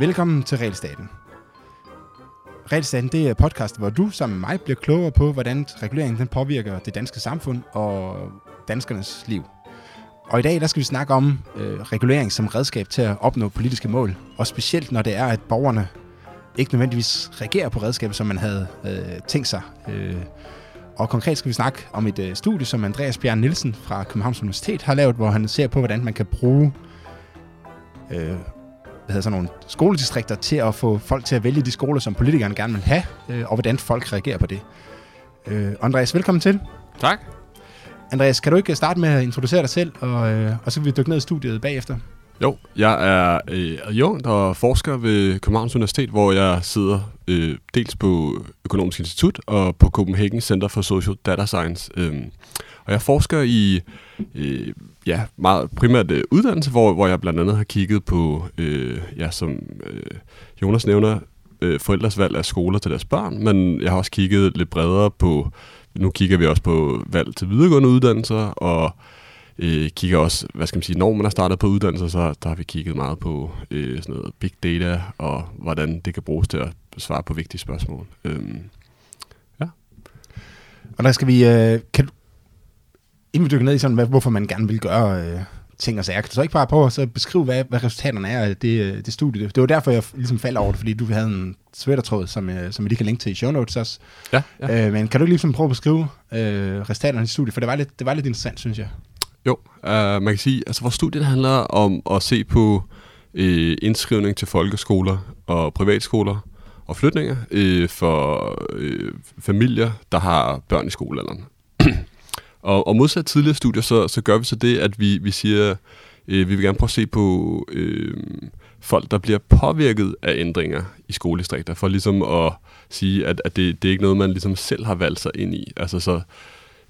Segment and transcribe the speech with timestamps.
[0.00, 1.08] Velkommen til Realstaten.
[2.72, 6.28] Realstaten det er podcast, hvor du sammen med mig bliver klogere på, hvordan reguleringen den
[6.28, 8.16] påvirker det danske samfund og
[8.68, 9.44] danskernes liv.
[10.24, 13.48] Og i dag der skal vi snakke om øh, regulering som redskab til at opnå
[13.48, 14.16] politiske mål.
[14.38, 15.88] Og specielt når det er, at borgerne
[16.58, 19.62] ikke nødvendigvis reagerer på redskaber, som man havde øh, tænkt sig.
[19.88, 20.16] Øh,
[21.00, 24.42] og konkret skal vi snakke om et øh, studie, som Andreas Bjørn Nielsen fra Københavns
[24.42, 26.72] Universitet har lavet, hvor han ser på, hvordan man kan bruge
[28.10, 28.18] øh,
[29.10, 32.14] hvad hedder sådan nogle skoledistrikter til at få folk til at vælge de skoler, som
[32.14, 34.60] politikerne gerne vil have, øh, og hvordan folk reagerer på det.
[35.46, 36.60] Øh, Andreas, velkommen til.
[37.00, 37.20] Tak.
[38.12, 40.86] Andreas, kan du ikke starte med at introducere dig selv, og, øh, og så vil
[40.86, 41.96] vi dykke ned i studiet bagefter?
[42.42, 47.96] Jo, jeg er øh, adjunkt og forsker ved Københavns Universitet, hvor jeg sidder øh, dels
[47.96, 51.90] på Økonomisk Institut og på Copenhagen Center for Social Data Science.
[51.96, 52.14] Øh,
[52.84, 53.80] og jeg forsker i
[54.34, 54.72] øh,
[55.06, 59.30] ja, meget primært øh, uddannelse, hvor, hvor jeg blandt andet har kigget på, øh, ja,
[59.30, 59.50] som
[59.86, 60.02] øh,
[60.62, 61.18] Jonas nævner,
[61.60, 65.10] øh, forældres valg af skoler til deres børn, men jeg har også kigget lidt bredere
[65.10, 65.50] på,
[65.98, 68.94] nu kigger vi også på valg til videregående uddannelser, og
[69.60, 72.48] øh, kigger også, hvad skal man sige, når man har startet på uddannelser, så der
[72.48, 76.48] har vi kigget meget på øh, sådan noget big data, og hvordan det kan bruges
[76.48, 78.06] til at svare på vigtige spørgsmål.
[78.24, 78.60] Øhm,
[79.60, 79.66] ja.
[80.98, 82.12] Og der skal vi, øh, kan, du,
[83.32, 85.40] inden vi dykker ned i sådan, hvad, hvorfor man gerne vil gøre øh,
[85.78, 88.28] ting og sager, kan du så ikke bare prøve at så beskrive, hvad, hvad resultaterne
[88.28, 89.46] er af det, øh, det studie?
[89.46, 92.72] Det var derfor, jeg ligesom faldt over det, fordi du havde en Twitter-tråd, som, øh,
[92.72, 93.98] som vi lige kan linke til i show notes også.
[94.32, 94.86] Ja, ja.
[94.86, 97.54] Øh, men kan du ikke ligesom prøve at beskrive øh, resultaterne af studiet?
[97.54, 98.88] For det var lidt, det var lidt interessant, synes jeg.
[99.46, 99.90] Jo, uh,
[100.22, 102.82] man kan sige, altså vores studie handler om at se på
[103.34, 106.46] øh, indskrivning til folkeskoler og privatskoler
[106.86, 111.44] og flytninger øh, for øh, familier, der har børn i skolealderen.
[112.62, 115.74] og, og modsat tidligere studier, så, så gør vi så det, at vi, vi siger,
[116.28, 118.14] øh, vi vil gerne prøve at se på øh,
[118.80, 122.52] folk, der bliver påvirket af ændringer i skoledistrikter, for ligesom at
[122.88, 125.54] sige, at, at det, det er ikke noget, man ligesom selv har valgt sig ind
[125.54, 125.72] i.
[125.76, 126.20] Altså så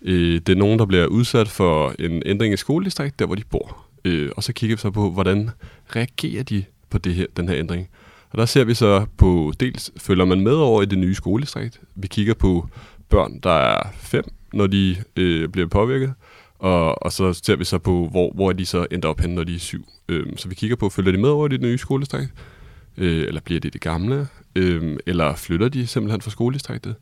[0.03, 3.43] Øh, det er nogen, der bliver udsat for en ændring i skoledistrikt, der hvor de
[3.51, 3.87] bor.
[4.05, 5.51] Øh, og så kigger vi så på, hvordan
[5.97, 7.89] reagerer de på det her, den her ændring.
[8.31, 11.81] Og der ser vi så på, dels følger man med over i det nye skoledistrikt.
[11.95, 12.69] Vi kigger på
[13.09, 16.15] børn, der er fem, når de øh, bliver påvirket.
[16.59, 19.45] Og, og så ser vi så på, hvor, hvor de så ender op hen, når
[19.45, 19.89] de er syv.
[20.09, 22.33] Øh, så vi kigger på, følger de med over i det nye skoledistrikt?
[22.97, 24.29] Øh, eller bliver det det gamle?
[24.57, 26.95] Øh, eller flytter de simpelthen fra skoledistriktet?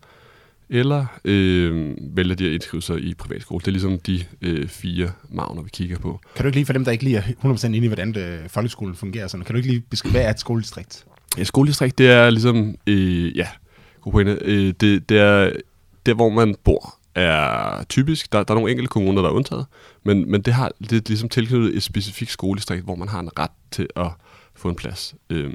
[0.70, 3.60] Eller øh, vælger de at indskrive sig i privatskole.
[3.60, 6.20] Det er ligesom de øh, fire magner, vi kigger på.
[6.34, 8.40] Kan du ikke lige, for dem, der ikke lige er 100% inde i, hvordan det,
[8.48, 11.04] folkeskolen fungerer, sådan, kan du ikke lige beskrive, hvad er et skoledistrikt?
[11.38, 13.48] Ja, skoledistrikt, det er ligesom, øh, ja,
[14.00, 15.52] god pointe, øh, det, det er
[16.06, 18.32] der, hvor man bor er typisk.
[18.32, 19.66] Der, der er nogle enkelte kommuner, der er undtaget,
[20.02, 23.30] men, men det, har, det er ligesom tilknyttet et specifikt skoledistrikt, hvor man har en
[23.38, 24.10] ret til at
[24.54, 25.14] få en plads.
[25.30, 25.52] Øh,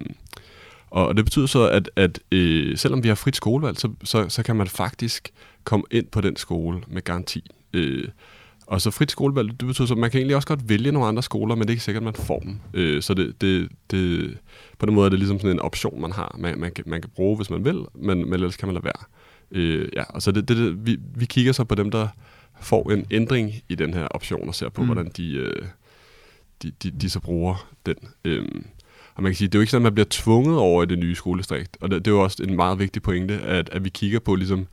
[0.94, 4.44] og det betyder så, at, at øh, selvom vi har frit skolevalg, så, så, så
[4.44, 5.32] kan man faktisk
[5.64, 7.52] komme ind på den skole med garanti.
[7.74, 8.08] Øh,
[8.68, 11.08] og så frit skolevalg, det betyder så, at man kan egentlig også godt vælge nogle
[11.08, 12.60] andre skoler, men det er ikke sikkert, at man får dem.
[12.74, 14.38] Øh, så det, det, det,
[14.80, 17.02] på den måde er det ligesom sådan en option, man har, man, man, kan, man
[17.02, 19.04] kan bruge, hvis man vil, men, men ellers kan man lade være.
[19.52, 22.08] Øh, ja, og så det, det, det, vi, vi kigger så på dem, der
[22.62, 24.88] får en ændring i den her option, og ser på, mm.
[24.88, 25.66] hvordan de, øh,
[26.64, 27.96] de, de, de så bruger den.
[28.26, 28.46] Øh,
[29.16, 30.86] og man kan sige, det er jo ikke sådan, at man bliver tvunget over i
[30.86, 31.78] det nye skoledistrikt.
[31.82, 34.36] Og det, det er jo også en meget vigtig pointe, at, at vi kigger på,
[34.36, 34.68] ligesom,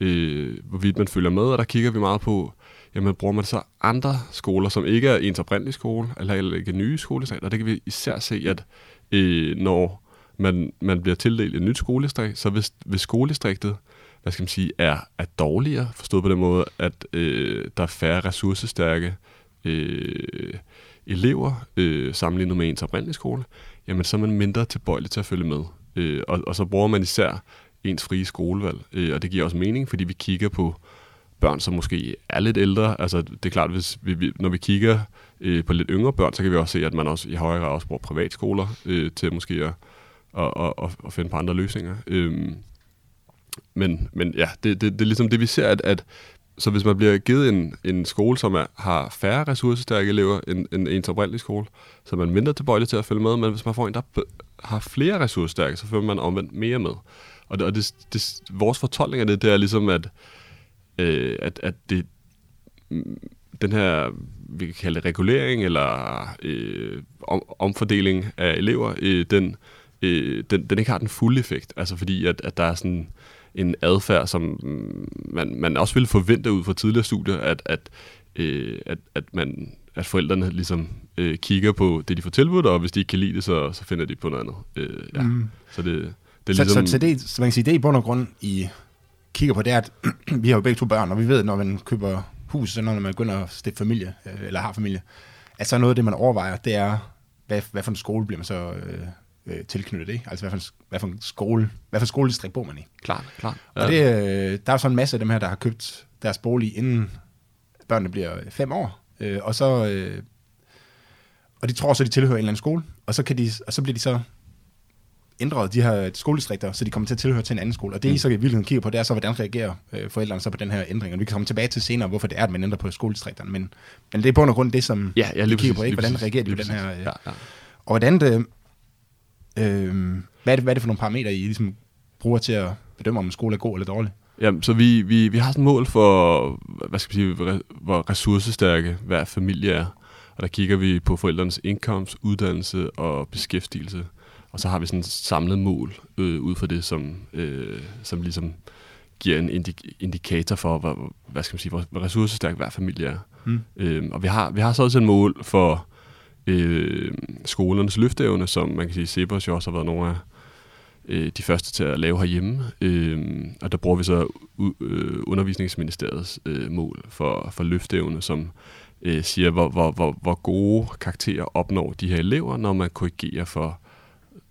[0.00, 2.52] øh, hvorvidt man følger med, og der kigger vi meget på,
[2.94, 6.72] jamen bruger man så andre skoler, som ikke er ens oprindelige skole, eller, eller ikke
[6.72, 8.64] nye skoledistrikt, og det kan vi især se, at
[9.12, 10.02] øh, når
[10.38, 13.76] man, man bliver tildelt et nyt skoledistrikt, så hvis, hvis skoledistriktet
[14.22, 17.86] hvad skal man sige, er, er dårligere, forstået på den måde, at øh, der er
[17.86, 19.14] færre ressourcestærke
[19.64, 20.54] øh,
[21.06, 23.44] elever øh, sammenlignet med ens oprindelige skole,
[23.88, 25.64] jamen så er man mindre tilbøjelig til at følge med.
[25.96, 27.42] Øh, og, og så bruger man især
[27.84, 30.74] ens frie skolevalg, øh, og det giver også mening, fordi vi kigger på
[31.40, 33.00] børn, som måske er lidt ældre.
[33.00, 35.00] Altså det er klart, hvis vi, vi, når vi kigger
[35.40, 37.60] øh, på lidt yngre børn, så kan vi også se, at man også i højere
[37.60, 39.72] grad også bruger privatskoler øh, til måske at,
[40.38, 41.96] at, at, at, at finde på andre løsninger.
[42.06, 42.52] Øh,
[43.74, 46.04] men, men ja, det, det, det er ligesom det, vi ser, at, at
[46.58, 50.66] så hvis man bliver givet en, en skole, som er, har færre ressourcestærke elever end,
[50.72, 51.66] end en oprindelig skole,
[52.04, 54.02] så er man mindre tilbøjelig til at følge med, men hvis man får en, der
[54.64, 56.90] har flere ressourcestærke, så følger man omvendt mere med.
[57.48, 60.08] Og, det, og det, det, vores fortolkning af det, det er ligesom, at,
[60.98, 62.06] øh, at, at det,
[62.88, 63.18] mm,
[63.62, 64.10] den her,
[64.48, 69.56] vi kan kalde det regulering, eller øh, om, omfordeling af elever, øh, den,
[70.02, 71.72] øh, den, den ikke har den fulde effekt.
[71.76, 73.08] Altså fordi, at, at der er sådan
[73.54, 74.60] en adfærd, som
[75.24, 77.90] man, man også ville forvente ud fra tidligere studier, at, at
[78.36, 82.78] øh, at, at, man, at forældrene ligesom øh, kigger på det, de får tilbudt, og
[82.78, 84.54] hvis de ikke kan lide det, så, så finder de på noget andet.
[84.76, 85.22] Øh, ja.
[85.22, 85.48] mm.
[85.70, 86.14] Så det,
[86.46, 86.86] det er så, ligesom...
[86.86, 88.68] Så, så, det, så man kan sige, det i bund og grund, I
[89.34, 89.92] kigger på, det er, at
[90.42, 92.94] vi har jo begge to børn, og vi ved, når man køber hus, så når
[92.94, 95.02] man begynder at stifte familie, øh, eller har familie,
[95.58, 97.12] at så noget af det, man overvejer, det er,
[97.46, 98.98] hvad, hvad for en skole bliver man så øh,
[99.46, 100.24] øh, tilknyttet, ikke?
[100.26, 102.86] Altså, hvad for, en, hvad for en skole, hvad for skoledistrikt bor man i?
[103.02, 103.56] Klart, klart.
[103.76, 103.82] Ja.
[103.82, 106.06] Og det, øh, der er jo sådan en masse af dem her, der har købt
[106.22, 107.10] deres bolig, inden
[107.88, 109.86] børnene bliver fem år, øh, og så...
[109.86, 110.22] Øh,
[111.62, 113.72] og de tror så, de tilhører en eller anden skole, og så, kan de, og
[113.72, 114.20] så bliver de så
[115.40, 117.94] ændret de her skoledistrikter, så de kommer til at tilhøre til en anden skole.
[117.94, 118.14] Og det, mm.
[118.14, 120.56] I så i virkeligheden kigger på, det er så, hvordan reagerer øh, forældrene så på
[120.56, 121.14] den her ændring.
[121.14, 123.50] Og vi kan komme tilbage til senere, hvorfor det er, at man ændrer på skoledistrikterne.
[123.50, 123.74] Men,
[124.12, 125.82] men det er på grund det, som ja, ja, vi kigger præcis, på.
[125.82, 125.94] Ikke?
[125.94, 126.92] Hvordan præcis, reagerer de på den her...
[126.92, 127.30] Øh, ja, ja.
[127.84, 128.46] Og hvordan det...
[129.58, 130.12] Øh,
[130.42, 131.74] hvad, er det, hvad er det for nogle parametre, I ligesom
[132.18, 132.68] bruger til at
[132.98, 134.10] bedømme, om en skole er god eller dårlig?
[134.40, 138.10] Ja, så vi, vi, vi har sådan et mål for, hvad skal vi sige, hvor
[138.10, 139.86] ressourcestærke hver familie er.
[140.36, 144.04] Og der kigger vi på forældrenes indkomst, uddannelse og beskæftigelse.
[144.52, 148.22] Og så har vi sådan et samlet mål øh, ud fra det, som, øh, som
[148.22, 148.52] ligesom
[149.20, 153.18] giver en indik- indikator for, hvor, hvad skal man sige, hvor, ressourcestærk hver familie er.
[153.44, 153.60] Mm.
[153.76, 155.86] Øh, og vi har, vi har så også et mål for
[156.46, 157.12] øh,
[157.44, 160.14] skolernes løfteevne, som man kan sige, Cepos jo også har været nogle af
[161.08, 162.64] øh, de første til at lave herhjemme.
[162.80, 164.26] Øh, og der bruger vi så
[164.80, 168.50] øh, undervisningsministeriets øh, mål for, for løfteevne, som
[169.02, 173.44] øh, siger, hvor, hvor, hvor, hvor gode karakterer opnår de her elever, når man korrigerer
[173.44, 173.80] for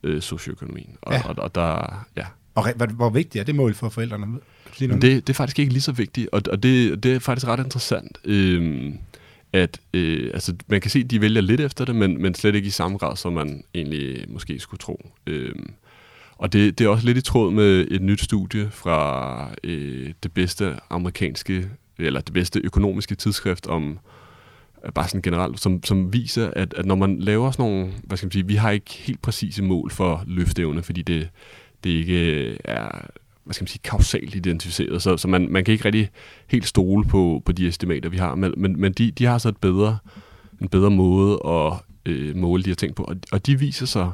[0.04, 0.98] øh, socioøkonomien.
[1.02, 1.30] Og, ja.
[1.30, 2.26] og, og der, ja.
[2.56, 4.40] Og hvor, hvor vigtigt er det mål for forældrene?
[4.80, 7.60] Det, det er faktisk ikke lige så vigtigt, og, og det, det er faktisk ret
[7.60, 8.18] interessant.
[8.26, 8.92] Øh,
[9.54, 12.56] at øh, altså, man kan se, at de vælger lidt efter det, men, men slet
[12.56, 15.10] ikke i samme grad, som man egentlig måske skulle tro.
[15.28, 15.56] Øh,
[16.38, 20.32] og det, det er også lidt i tråd med et nyt studie fra øh, det
[20.34, 24.00] bedste amerikanske, eller det bedste økonomiske tidsskrift om,
[24.86, 28.18] øh, bare sådan generelt, som, som viser, at, at når man laver sådan nogle, hvad
[28.18, 31.30] skal man sige, vi har ikke helt præcise mål for løfteevne, fordi det,
[31.84, 33.06] det ikke er
[33.44, 36.10] hvad skal man sige, kausalt identificeret, så, så man, man kan ikke rigtig
[36.48, 39.50] helt stole på, på de estimater, vi har, men, men, men de, de har så
[39.50, 39.98] et bedre,
[40.62, 41.74] en bedre måde at
[42.06, 44.12] øh, måle de her ting på, og, og de viser sig,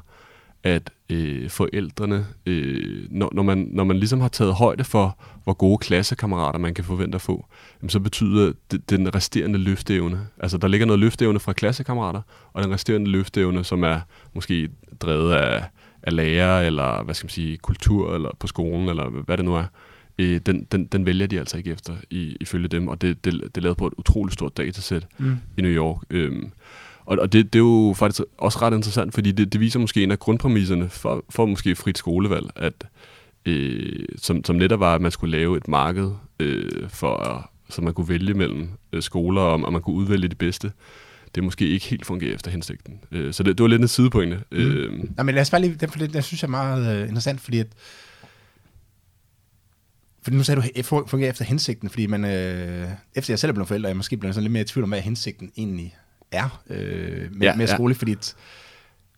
[0.64, 5.54] at øh, forældrene, øh, når, når, man, når man ligesom har taget højde for, hvor
[5.54, 7.46] gode klassekammerater man kan forvente at få,
[7.82, 12.22] jamen, så betyder det, den resterende løfteevne, altså der ligger noget løfteevne fra klassekammerater,
[12.54, 14.00] og den resterende løfteevne, som er
[14.34, 14.70] måske
[15.02, 15.64] drevet af
[16.08, 19.56] af lærer, eller hvad skal man sige, kultur, eller på skolen, eller hvad det nu
[19.56, 19.66] er,
[20.18, 23.34] øh, den, den, den vælger de altså ikke efter, i, ifølge dem, og det, det,
[23.34, 25.38] det er lavet på et utroligt stort datasæt mm.
[25.58, 26.02] i New York.
[26.10, 26.52] Øhm,
[27.06, 30.04] og, og det, det er jo faktisk også ret interessant, fordi det, det viser måske
[30.04, 32.88] en af grundpræmisserne for, for måske frit skolevalg, at
[33.46, 37.94] øh, som, som netop var, at man skulle lave et marked, øh, for, så man
[37.94, 40.72] kunne vælge mellem øh, skoler, og, og man kunne udvælge de bedste
[41.36, 43.00] det måske ikke helt fungerer efter hensigten.
[43.12, 44.44] Øh, så det, det var lidt en sidepointe.
[44.52, 44.58] Mm.
[44.58, 47.08] Øh, ja, men lad os bare lige, det, det, det synes jeg er meget uh,
[47.08, 47.68] interessant, fordi at,
[50.22, 53.54] fordi nu sagde du, at fungerer efter hensigten, fordi man, øh, efter jeg selv er
[53.54, 55.96] blevet forælder, er jeg måske blevet sådan lidt mere i tvivl om, hvad hensigten egentlig
[56.32, 57.98] er øh, med, ja, med skole, ja.
[57.98, 58.36] fordi at,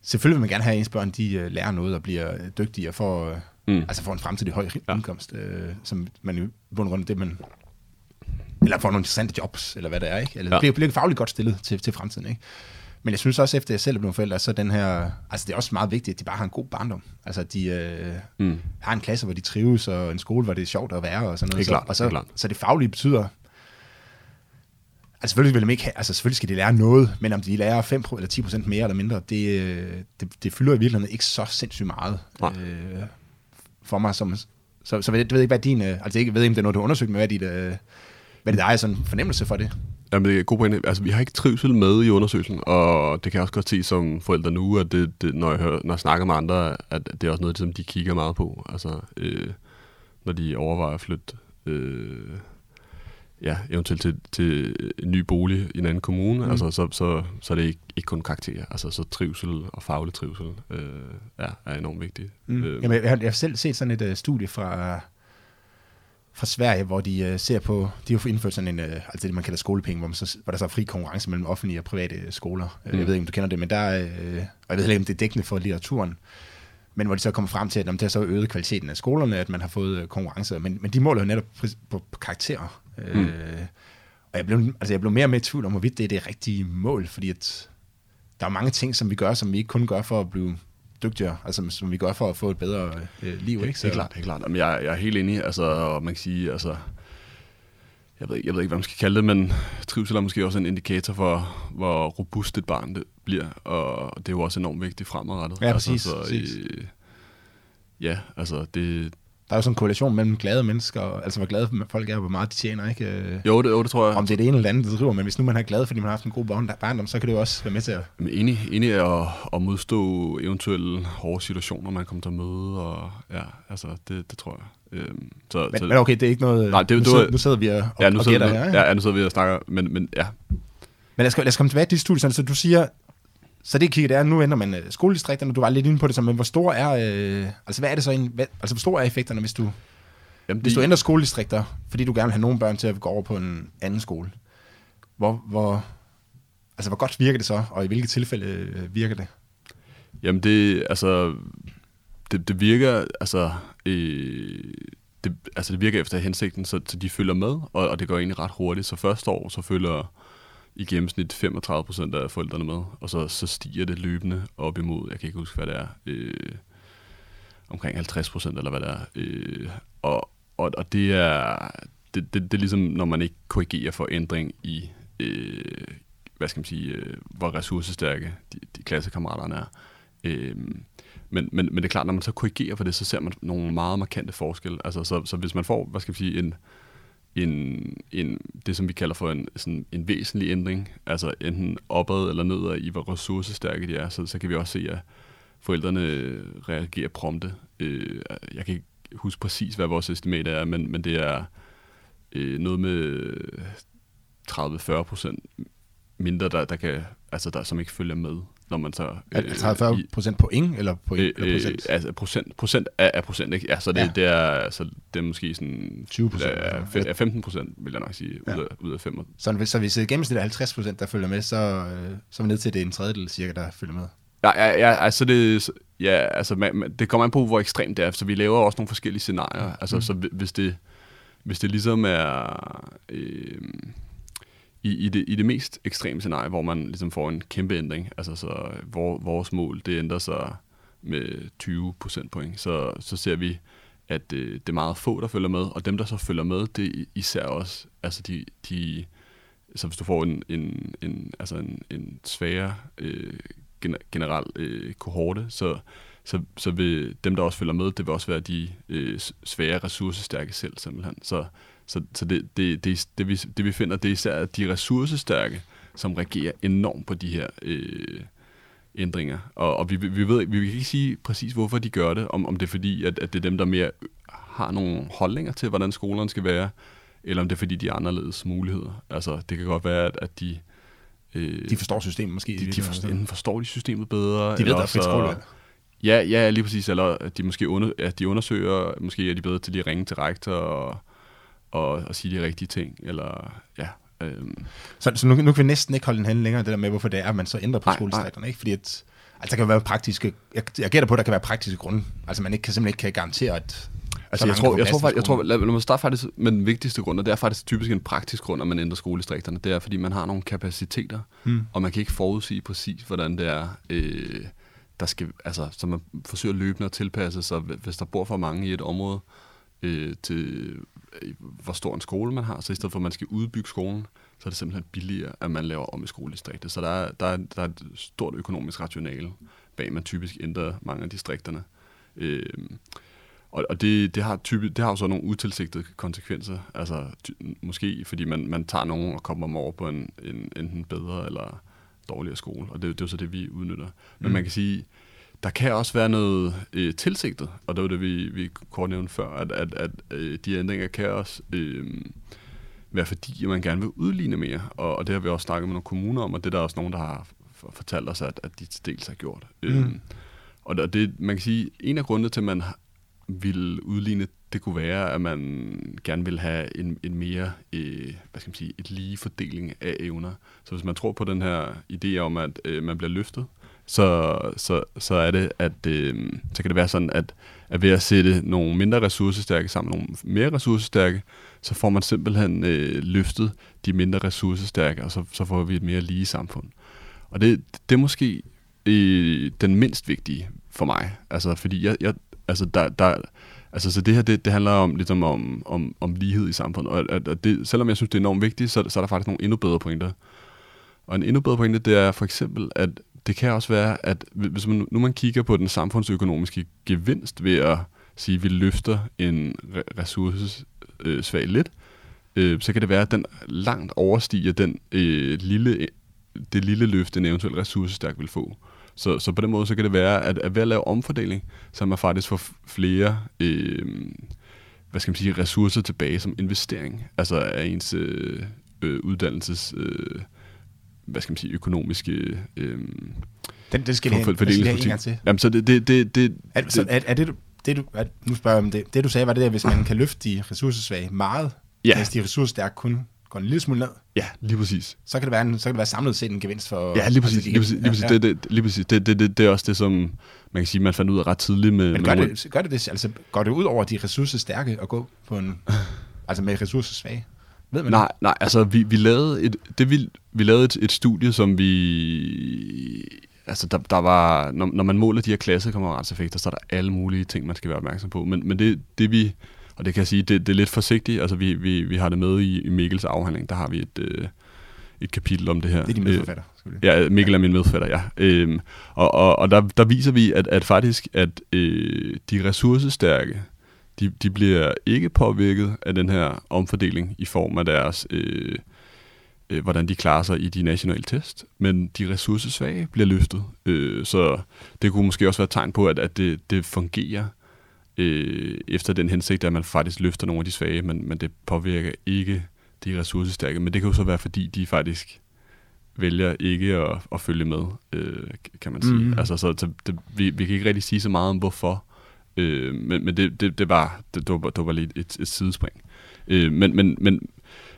[0.02, 2.94] selvfølgelig vil man gerne have, at ens børn de, uh, lærer noget og bliver dygtigere
[2.94, 3.82] for, uh, mm.
[3.82, 4.94] altså for en fremtidig høj ja.
[4.94, 7.38] indkomst, øh, som man i bund og det, man
[8.62, 10.40] eller får nogle interessante jobs, eller hvad det er, ikke?
[10.40, 10.60] Eller ja.
[10.60, 12.42] bliver, bliver fagligt godt stillet til, til fremtiden, ikke?
[13.04, 15.12] Men jeg synes også, efter jeg selv er blevet forældre, så den her...
[15.32, 17.02] Altså, det er også meget vigtigt, at de bare har en god barndom.
[17.26, 18.60] Altså, de øh, mm.
[18.80, 21.28] har en klasse, hvor de trives, og en skole, hvor det er sjovt at være,
[21.28, 21.68] og sådan noget.
[21.68, 22.26] Det er klart, så, og så, det er klart.
[22.36, 23.28] så det faglige betyder...
[25.22, 27.58] Altså, selvfølgelig, vil de ikke have, altså, selvfølgelig skal de lære noget, men om de
[27.58, 31.12] lærer 5 eller 10 procent mere eller mindre, det, øh, det, det fylder i virkeligheden
[31.12, 33.04] ikke så sindssygt meget øh,
[33.84, 34.16] for mig.
[34.16, 34.36] Som,
[34.84, 35.82] så, så jeg ved ikke, hvad din...
[35.82, 37.42] Øh, altså, jeg ved ikke, om det er noget, du har undersøgt, men hvad dit...
[37.42, 37.74] Øh,
[38.44, 39.72] hvad det der er sådan en fornemmelse for det?
[40.14, 40.82] Jamen, det er god pointe.
[40.84, 43.84] Altså, vi har ikke trivsel med i undersøgelsen, og det kan jeg også godt se
[43.84, 47.10] som forældre nu, at det, det, når, jeg hører, når jeg snakker med andre, at
[47.22, 48.66] det er også noget, som de kigger meget på.
[48.70, 49.48] Altså, øh,
[50.26, 51.34] når de overvejer at flytte
[51.66, 52.30] øh,
[53.42, 56.52] ja, eventuelt til, til en ny bolig i en anden kommune, mm.
[56.52, 58.66] altså, så, så, så er det ikke, ikke kun karakterer.
[58.72, 60.80] Altså, så trivsel og faglig trivsel øh,
[61.38, 62.32] er, er enormt vigtigt.
[62.48, 62.64] Mm.
[62.64, 65.00] Øh, Jamen, jeg, har, jeg har selv set sådan et uh, studie fra
[66.40, 69.34] fra Sverige, hvor de uh, ser på, de har indført sådan en, uh, altså det
[69.34, 71.84] man kalder skolepenge, hvor, man så, hvor der så er fri konkurrence mellem offentlige og
[71.84, 72.80] private skoler.
[72.86, 73.00] Mm.
[73.00, 74.10] Jeg ved ikke, om du kender det, men der, uh,
[74.68, 76.18] og jeg ved ikke, om det er dækkende for litteraturen,
[76.96, 79.38] men hvor de så kommer frem til, at det har så øget kvaliteten af skolerne,
[79.38, 82.82] at man har fået uh, konkurrence, men, men de måler jo netop på, på, karakterer.
[83.14, 83.20] Mm.
[83.20, 83.30] Uh,
[84.32, 86.08] og jeg blev, altså jeg blev mere og mere i tvivl om, hvorvidt det er
[86.08, 87.70] det rigtige mål, fordi at
[88.40, 90.58] der er mange ting, som vi gør, som vi ikke kun gør for at blive
[91.04, 92.92] dygtigere, altså som vi gør for at få et bedre
[93.24, 93.80] øh, liv, ikke?
[93.80, 93.88] Så.
[93.88, 94.42] Det er klart, det er klart.
[94.42, 96.76] Jamen, jeg, jeg er helt enig, altså, og man kan sige, altså,
[98.20, 99.54] jeg ved, ikke, jeg ved ikke, hvad man skal kalde det, men
[99.88, 104.28] trivsel er måske også en indikator for, hvor robust et barn det bliver, og det
[104.28, 105.62] er jo også enormt vigtigt fremadrettet.
[105.62, 106.56] Ja, præcis, Altså, så, præcis.
[106.56, 106.84] Øh,
[108.02, 109.14] ja, altså det...
[109.50, 112.14] Der er jo sådan en korrelation mellem glade mennesker, og- altså hvor glade folk er,
[112.16, 113.06] og hvor meget de tjener, ikke?
[113.06, 114.18] Øh, Jo, det, jo, det tror jeg.
[114.18, 115.86] Om det er det ene eller andet, der driver, men hvis nu man er glad,
[115.86, 117.82] fordi man har haft en god barn- barndom, så kan det jo også være med
[117.82, 118.02] til at...
[118.18, 123.12] Men enig, enig at, at modstå eventuelle hårde situationer, man kommer til at møde, og
[123.34, 125.00] ja, altså, det, det tror jeg.
[125.00, 126.72] Øhm, så, Men, så, men okay, det er ikke noget...
[126.72, 128.58] Nej, det- nu, det sidder, nu sidder vi og, ja, nu og sidder, gætter vi,
[128.58, 128.80] her, ikke?
[128.80, 130.58] ja, nu sidder vi og snakker, men, men ja, Men
[131.18, 132.88] lad os, lad os komme tilbage til dit studie, så du siger,
[133.64, 136.08] så det kigger det er, nu ændrer man øh, skoledistrikterne, du var lidt inde på
[136.08, 138.76] det, så, men hvor stor er, øh, altså hvad er det så, en, hvad, altså
[138.76, 139.72] hvor store er effekterne, hvis du,
[140.50, 143.10] jamen, hvis du ændrer skoledistrikter, fordi du gerne vil have nogle børn til at gå
[143.10, 144.32] over på en anden skole,
[145.18, 145.86] hvor, hvor,
[146.78, 149.28] altså hvor godt virker det så, og i hvilke tilfælde øh, virker det?
[150.24, 151.36] Jamen det, altså,
[152.32, 153.52] det, det virker, altså,
[153.86, 154.74] øh,
[155.24, 158.18] det, altså det virker efter hensigten, så, så de følger med, og, og det går
[158.18, 158.88] egentlig ret hurtigt.
[158.88, 160.14] Så første år, så følger
[160.80, 165.08] i gennemsnit 35 procent af forældrene med, og så, så stiger det løbende op imod,
[165.12, 166.52] jeg kan ikke huske, hvad det er, øh,
[167.70, 169.00] omkring 50 procent, eller hvad det er.
[169.16, 169.70] Øh,
[170.02, 171.70] og, og, og det er,
[172.14, 175.88] det, det, det er ligesom, når man ikke korrigerer for ændring i, øh,
[176.38, 179.66] hvad skal man sige, øh, hvor ressourcestærke de, de klassekammeraterne er.
[180.24, 180.56] Øh,
[181.30, 183.34] men, men, men det er klart, når man så korrigerer for det, så ser man
[183.42, 184.78] nogle meget markante forskelle.
[184.86, 186.54] Altså, så, så hvis man får, hvad skal man sige, en,
[187.36, 192.30] en, en, det, som vi kalder for en, sådan en væsentlig ændring, altså enten opad
[192.30, 195.00] eller nedad i, hvor ressourcestærke de er, så, så kan vi også se, at
[195.60, 196.02] forældrene
[196.70, 197.54] reagerer prompte.
[197.80, 198.22] Øh,
[198.54, 201.44] jeg kan ikke huske præcis, hvad vores estimat er, men, men det er
[202.32, 203.32] øh, noget med
[204.52, 205.46] 30-40 procent
[206.18, 208.38] mindre, der, der kan, altså der, som ikke følger med,
[208.70, 209.10] når man så...
[209.36, 211.86] Øh, 30 procent point, eller point, Øh, eller øh, procent?
[211.90, 213.66] altså procent, procent af, af procent, ikke?
[213.70, 214.10] Ja, så det, Ja.
[214.16, 214.84] det, er, altså,
[215.14, 216.08] det er måske sådan...
[216.14, 218.56] 20%, Ja, eller- fe- ja, 15 procent, vil jeg nok sige, Ja.
[218.56, 219.26] ud, af, ud af 5.
[219.38, 222.44] Så hvis, så hvis det gennemsnit er 50 procent, der følger med, så, øh, så
[222.44, 224.04] er vi ned til, det en tredjedel cirka, der følger med.
[224.44, 227.98] Ja, ja, ja, altså det, ja, altså man, man, det kommer an på, hvor ekstremt
[227.98, 229.76] det er, så vi laver også nogle forskellige scenarier.
[229.82, 230.02] Altså, Mm.
[230.02, 230.76] så hvi- hvis det,
[231.44, 233.58] hvis det ligesom er øh,
[234.84, 238.10] i, i, det, i det mest ekstreme scenarie, hvor man ligesom får en kæmpe ændring,
[238.18, 240.56] altså så øh, hvor, vores mål, det ændrer sig
[241.02, 243.60] med 20 procentpoint, så, så ser vi,
[244.10, 246.68] at øh, det er meget få, der følger med, og dem, der så følger med,
[246.68, 249.06] det er især også, altså de, de
[249.76, 253.34] så hvis du får en, en, en, altså en, en sværere øh,
[254.12, 255.80] generel øh, kohorte, så,
[256.30, 259.78] så, så vil dem, der også følger med, det vil også være de øh, svære
[259.78, 261.16] ressourcestærke selv, simpelthen.
[261.22, 261.46] Så,
[261.86, 265.62] så, så det, det, det, det, vi, det, vi finder, det er især de ressourcestærke,
[265.96, 268.22] som reagerer enormt på de her øh,
[268.96, 269.38] ændringer.
[269.56, 272.46] Og, og vi, vi, ved, vi kan ikke sige præcis, hvorfor de gør det, om,
[272.46, 273.92] om det er fordi, at, at det er dem, der mere
[274.30, 276.70] har nogle holdninger til, hvordan skolerne skal være,
[277.24, 279.04] eller om det er fordi, de har anderledes muligheder.
[279.10, 280.58] Altså, det kan godt være, at, at de...
[281.36, 282.58] Øh, De forstår systemet måske.
[282.60, 285.44] de, de forstår, enten forstår de systemet bedre, de ved, eller der er frit skolevalg.
[286.04, 286.90] Ja, ja, lige præcis.
[286.90, 289.88] Eller at de måske under, at de undersøger, måske er de bedre til lige at
[289.88, 290.98] ringe til rektor og,
[291.72, 293.00] og, og sige de rigtige ting.
[293.04, 293.88] Eller, ja,
[294.22, 294.66] øhm,
[295.00, 296.90] Så, så nu, nu kan vi næsten ikke holde en hand længere, det der med,
[296.90, 298.58] hvorfor det er, at man så ændrer på Nej, skoledistrikterne, ikke?
[298.58, 299.04] Fordi at,
[299.40, 302.04] altså, der kan være praktiske, jeg, jeg gætter på, at der kan være praktiske grunde.
[302.28, 303.90] Altså, man ikke, kan simpelthen ikke kan garantere, at så
[304.32, 306.66] Altså, jeg tror, jeg tror, faktisk, jeg tror lad, lad mig starte faktisk med den
[306.66, 309.60] vigtigste grund, og det er faktisk typisk en praktisk grund, at man ændrer skoledistrikterne.
[309.64, 311.62] Det er, fordi man har nogle kapaciteter, Hmm.
[311.74, 314.46] og man kan ikke forudsige præcis, hvordan det er, øh,
[315.00, 318.68] der skal, altså, så man forsøger løbende at tilpasse sig, hvis der bor for mange
[318.68, 319.20] i et område,
[319.82, 320.76] øh, til
[321.22, 323.70] øh, hvor stor en skole man har, så i stedet for, at man skal udbygge
[323.70, 324.08] skolen,
[324.40, 326.72] så er det simpelthen billigere, at man laver om i skoledistriktet.
[326.72, 329.32] Så der er, der er, der er et stort økonomisk rationale
[329.76, 331.64] bag, at man typisk ændrer mange af distrikterne.
[332.16, 332.44] Øh,
[333.52, 336.60] og, og det, det, har typisk, det har jo så nogle utilsigtede konsekvenser.
[336.74, 340.52] Altså ty, måske fordi man, man tager nogen og kommer dem over på en, en
[340.56, 341.62] enten bedre eller
[342.10, 342.68] dårligere skole.
[342.70, 343.88] Og det, det er jo så det, vi udnytter.
[344.20, 344.34] Men Mm.
[344.34, 344.86] man kan sige,
[345.44, 349.14] der kan også være noget øh, tilsigtet, og det var det, vi, vi kort nævnte
[349.14, 352.02] før, at, at, at øh, de ændringer kan også øh,
[352.92, 354.62] være fordi, at man gerne vil udligne mere.
[354.70, 356.64] Og, og det har vi også snakket med nogle kommuner om, og det er der
[356.64, 357.28] også nogen, der har
[357.72, 359.48] fortalt os, at, at de til dels har gjort.
[359.64, 359.70] Mm.
[359.70, 359.86] Øh,
[360.66, 362.62] og det- man kan sige, en af grundene til, at man
[363.28, 368.42] vil udligne, det kunne være, at man gerne vil have en, en mere, øh, hvad
[368.42, 370.34] skal man sige, et lige fordeling af evner.
[370.64, 373.46] Så hvis man tror på den her idé om, at øh, man bliver løftet,
[373.86, 377.34] så, så, så er det, at øh, så kan det være sådan, at,
[377.70, 381.22] at ved at sætte nogle mindre ressourcestærke sammen med nogle mere ressourcestærke,
[381.62, 383.52] så får man simpelthen øh, løftet
[383.86, 386.66] de mindre ressourcestærke, og så, så får vi et mere lige samfund.
[387.30, 388.42] Og det, det er måske
[388.86, 391.16] øh, den mindst vigtige for mig.
[391.30, 392.14] Altså, fordi jeg, jeg,
[392.48, 393.22] altså der, der,
[393.74, 396.94] Altså, så det her, det, det handler om, ligesom om, om, om lighed i samfundet.
[396.94, 399.08] Og at, at det, selvom jeg synes, det er enormt vigtigt, så, så er der
[399.08, 400.12] faktisk nogle endnu bedre pointer.
[401.08, 402.90] Og en endnu bedre pointe, det er for eksempel, at
[403.28, 407.58] det kan også være, at hvis man, nu man kigger på den samfundsøkonomiske gevinst ved
[407.58, 407.78] at
[408.16, 409.56] sige, at vi løfter en
[409.98, 411.72] ressourcesvag øh, lidt,
[412.36, 415.88] øh, så kan det være, at den langt overstiger den øh, lille,
[416.54, 418.58] det lille løft, en eventuel ressourcestærk vil få.
[419.00, 421.44] Så, så på den måde, så kan det være, at, at ved at lave omfordeling,
[421.72, 423.86] så man faktisk får flere øh,
[424.92, 427.04] hvad skal man sige, ressourcer tilbage som investering.
[427.18, 428.44] Altså af ens øh,
[428.82, 429.74] øh, uddannelses...
[429.78, 430.22] Øh,
[431.06, 432.40] hvad skal man sige, økonomiske...
[432.58, 432.80] Øh,
[433.72, 435.18] den, den skal jeg have, skal have en gang til.
[435.26, 435.68] Jamen, så det...
[435.68, 437.34] det, det, det er, så er, er det, du,
[437.66, 438.94] det du, er, nu spørger jeg om det.
[438.94, 441.52] Det du sagde, var det der, hvis man kan løfte de ressourcesvage meget,
[441.86, 441.96] ja.
[441.96, 443.88] mens de ressourcestærke kun går en lille smule ned.
[444.16, 444.98] Ja, lige præcis.
[445.06, 446.98] Så kan det være, en, så kan det være samlet set en gevinst for...
[446.98, 447.46] Ja, lige præcis.
[447.46, 448.86] Lige præcis, lige præcis, ja, Det, det, lige præcis.
[448.86, 449.92] Det, det, det, det, er også det, som
[450.52, 451.92] man kan sige, man fandt ud af ret tidligt med...
[451.92, 454.90] Men gør, med det, gør det det, altså går det ud over de ressourcestærke at
[454.90, 455.62] gå på en...
[456.28, 457.26] altså med ressourcesvage?
[457.72, 458.22] Ved man nej, det?
[458.22, 463.06] nej, altså vi, vi lavede et, det vi, vi lavede et, et studie, som vi,
[463.48, 466.92] altså der, der var, når, når man måler de her klassekammeretseffekter, så er der alle
[466.92, 468.26] mulige ting, man skal være opmærksom på.
[468.26, 469.36] Men, men det, det vi,
[469.80, 472.10] og det kan jeg sige, det, det er lidt forsigtigt, altså vi, vi, vi har
[472.10, 474.28] det med i, i Mikkels afhandling, der har vi et, øh,
[475.02, 475.82] et kapitel om det her.
[475.82, 476.44] Det er din medforfatter.
[476.84, 478.02] Ja, Mikkel er min medforfatter, ja.
[478.18, 478.60] Øhm,
[478.96, 483.42] og og, og der, der viser vi, at, at faktisk, at øh, de ressourcestærke,
[484.00, 488.56] de, de bliver ikke påvirket af den her omfordeling i form af deres, øh,
[489.50, 493.44] øh, hvordan de klarer sig i de nationale test, men de ressourcesvage bliver løftet.
[493.66, 494.40] Øh, så
[494.82, 497.26] det kunne måske også være et tegn på, at, at det, det fungerer
[498.00, 501.32] øh, efter den hensigt, at man faktisk løfter nogle af de svage, men, men det
[501.46, 502.44] påvirker ikke
[502.86, 503.60] de ressourcestærke.
[503.60, 505.22] Men det kan jo så være, fordi de faktisk
[505.96, 507.64] vælger ikke at, at følge med,
[507.94, 508.28] øh,
[508.62, 508.94] kan man sige.
[508.94, 509.20] Mm.
[509.20, 511.84] Altså, så, så det, vi, vi kan ikke rigtig sige så meget om, hvorfor
[512.40, 515.28] Øh, men men det, det, det, var, det, det, var, det var lige et, et
[515.28, 515.82] sidespring.
[516.28, 517.20] Øh, men, men, men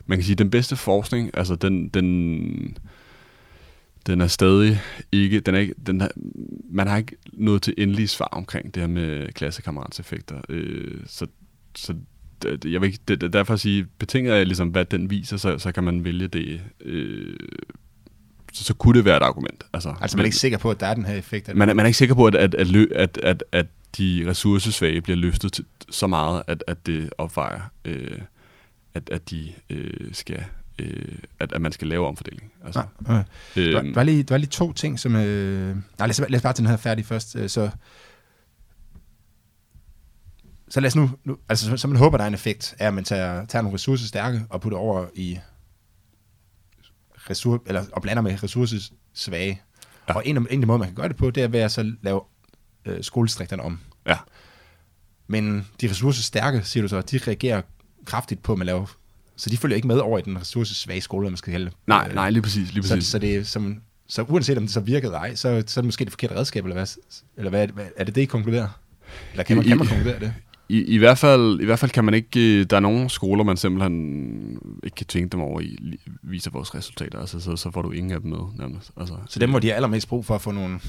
[0.05, 2.77] man kan sige, at den bedste forskning, altså den, den,
[4.07, 4.81] den er stadig
[5.11, 6.07] ikke, den er ikke den er,
[6.69, 10.41] man har ikke nået til endelige svar omkring det her med klassekammeratseffekter.
[10.49, 11.27] Øh, så,
[11.75, 11.95] så
[12.43, 15.57] jeg vil ikke, det, det, derfor at sige, betinget af ligesom, hvad den viser, så,
[15.57, 16.61] så kan man vælge det.
[16.81, 17.37] Øh,
[18.53, 19.63] så, så kunne det være et argument.
[19.73, 21.55] Altså, altså man er ikke sikker på, at der er den her effekt?
[21.55, 23.65] Man, man er ikke sikker på, at, at, at, at, at, at
[23.97, 28.19] de ressourcesvage bliver løftet til, så meget, at, at det opvejer, øh,
[28.93, 30.43] at, at de øh, skal
[30.79, 32.51] øh, at, at man skal lave omfordeling.
[32.65, 33.23] Altså, ja, okay.
[33.55, 35.15] øh, der, der, var lige, der var lige to ting, som...
[35.15, 37.35] Øh, nej, lad os, lad os bare tage den her færdig først.
[37.35, 37.69] Øh, så,
[40.69, 42.87] så lad os nu, nu altså så, så man håber, der er en effekt, er,
[42.87, 45.39] at man tager, tager nogle ressourcestærke og putter over i
[47.29, 49.61] ressource, eller, og blander med ressourcesvage.
[50.09, 50.13] Ja.
[50.13, 51.59] Og en af, en af de måder, man kan gøre det på, det er ved
[51.59, 52.21] at så lave
[52.85, 53.79] øh, skoledistrikterne om.
[54.07, 54.17] Ja.
[55.27, 57.61] Men de ressourcestærke, siger du så, de reagerer
[58.05, 58.97] kraftigt på, at man laver...
[59.41, 61.71] Så de følger ikke med over i den ressourcesvage skole, man skal hælde.
[61.87, 62.73] Nej, nej, lige præcis.
[62.73, 63.03] Lige præcis.
[63.03, 65.81] Så, så, det er som, så uanset om det så virkede ej, så, så er
[65.81, 66.87] det måske det forkerte redskab, eller hvad,
[67.37, 68.67] eller hvad, hvad er det det, I konkluderer?
[69.31, 70.33] Eller kan man, I, kan man konkludere det?
[70.69, 72.59] I, i, hvert fald, I hvert fald kan man ikke...
[72.59, 75.77] Øh, der er nogle skoler, man simpelthen ikke kan tvinge dem over i,
[76.23, 77.19] viser vores resultater.
[77.19, 78.91] Altså, så, så får du ingen af dem med, nærmest.
[78.97, 80.79] Altså, så dem, hvor de har allermest brug for at få nogle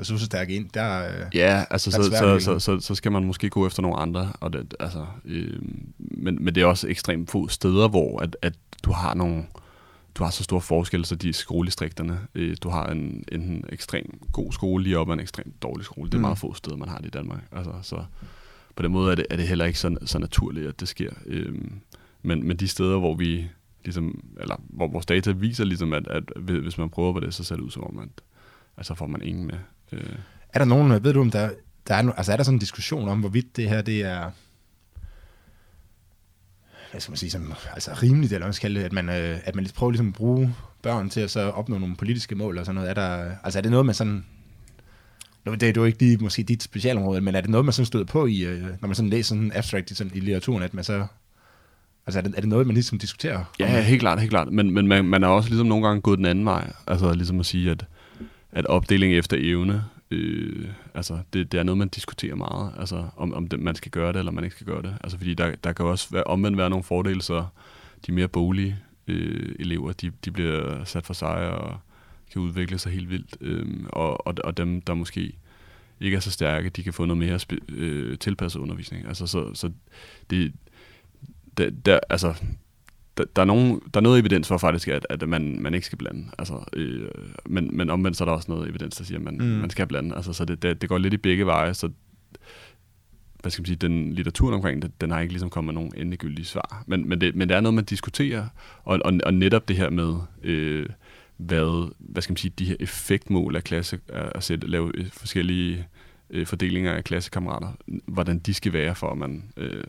[0.00, 3.82] ressourcestærke ind, der Ja, altså så, så, så, så, så skal man måske gå efter
[3.82, 5.58] nogle andre, og det, altså, øh,
[5.98, 9.44] men, men det er også ekstremt få steder, hvor at, at du har nogle
[10.14, 14.52] du har så stor forskel, så de skoledistrikterne, øh, du har en, en ekstrem god
[14.52, 16.06] skole lige op og en ekstremt dårlig skole.
[16.06, 16.22] Det er mm.
[16.22, 17.42] meget få steder, man har det i Danmark.
[17.52, 18.04] Altså, så
[18.76, 21.10] på den måde er det, er det heller ikke så, så naturligt, at det sker.
[21.26, 21.54] Øh,
[22.22, 23.48] men, men de steder, hvor vi
[23.84, 27.44] ligesom, eller hvor vores data viser ligesom, at, at hvis man prøver på det, så
[27.44, 28.08] ser det ud som om, at
[28.76, 29.58] altså får man ingen med.
[29.92, 30.16] Øh.
[30.52, 31.50] Er der nogen, ved du om der,
[31.88, 34.30] der er, altså er der sådan en diskussion om, hvorvidt det her det er,
[36.90, 39.08] hvad skal man sige, sådan, altså rimeligt, eller hvad man skal kalde det, at man,
[39.08, 42.58] øh, at man prøver ligesom at bruge børn til at så opnå nogle politiske mål
[42.58, 42.90] og sådan noget.
[42.90, 44.24] Er der, altså er det noget, man sådan,
[45.46, 48.04] det er jo ikke lige, måske dit specialområde, men er det noget, man sådan støder
[48.04, 50.84] på i, øh, når man sådan læser sådan abstract i, sådan, i litteraturen, at man
[50.84, 51.06] så
[52.06, 53.44] Altså er det, er det noget, man ligesom diskuterer?
[53.58, 54.52] Ja, helt klart, helt klart.
[54.52, 56.72] Men, men man, man er også ligesom nogle gange gået den anden vej.
[56.86, 57.86] Altså ligesom at sige, at
[58.56, 63.34] at opdeling efter evne, øh, altså det, det er noget, man diskuterer meget, altså om,
[63.34, 64.96] om det, man skal gøre det, eller man ikke skal gøre det.
[65.04, 67.46] Altså fordi der, der kan også være, omvendt være nogle fordele, så
[68.06, 71.78] de mere bolige øh, elever, de, de bliver sat for sig og
[72.32, 73.36] kan udvikle sig helt vildt.
[73.40, 75.32] Øh, og, og, og dem, der måske
[76.00, 79.06] ikke er så stærke, de kan få noget mere øh, tilpasset undervisning.
[79.06, 79.70] Altså så, så
[80.30, 80.52] det,
[81.58, 82.34] der, der, altså
[83.16, 85.86] der, der, er nogen, der er noget evidens for faktisk, at, at man, man ikke
[85.86, 86.28] skal blande.
[86.38, 87.08] Altså, øh,
[87.46, 89.44] men, men omvendt så er der også noget evidens, der siger, at man, mm.
[89.44, 90.16] man skal blande.
[90.16, 91.74] Altså, så det, det, det går lidt i begge veje.
[91.74, 91.90] Så
[93.40, 95.92] hvad skal man sige, den litteraturen omkring det, den har ikke ligesom kommet med nogen
[95.96, 96.84] endegyldige svar.
[96.86, 98.46] Men, men, det, men det er noget, man diskuterer,
[98.84, 100.86] og, og, og netop det her med, øh,
[101.36, 105.86] hvad, hvad skal man sige, de her effektmål af klasse, at sætte, lave forskellige
[106.30, 107.72] øh, fordelinger af klassekammerater,
[108.06, 109.84] hvordan de skal være, for at man øh,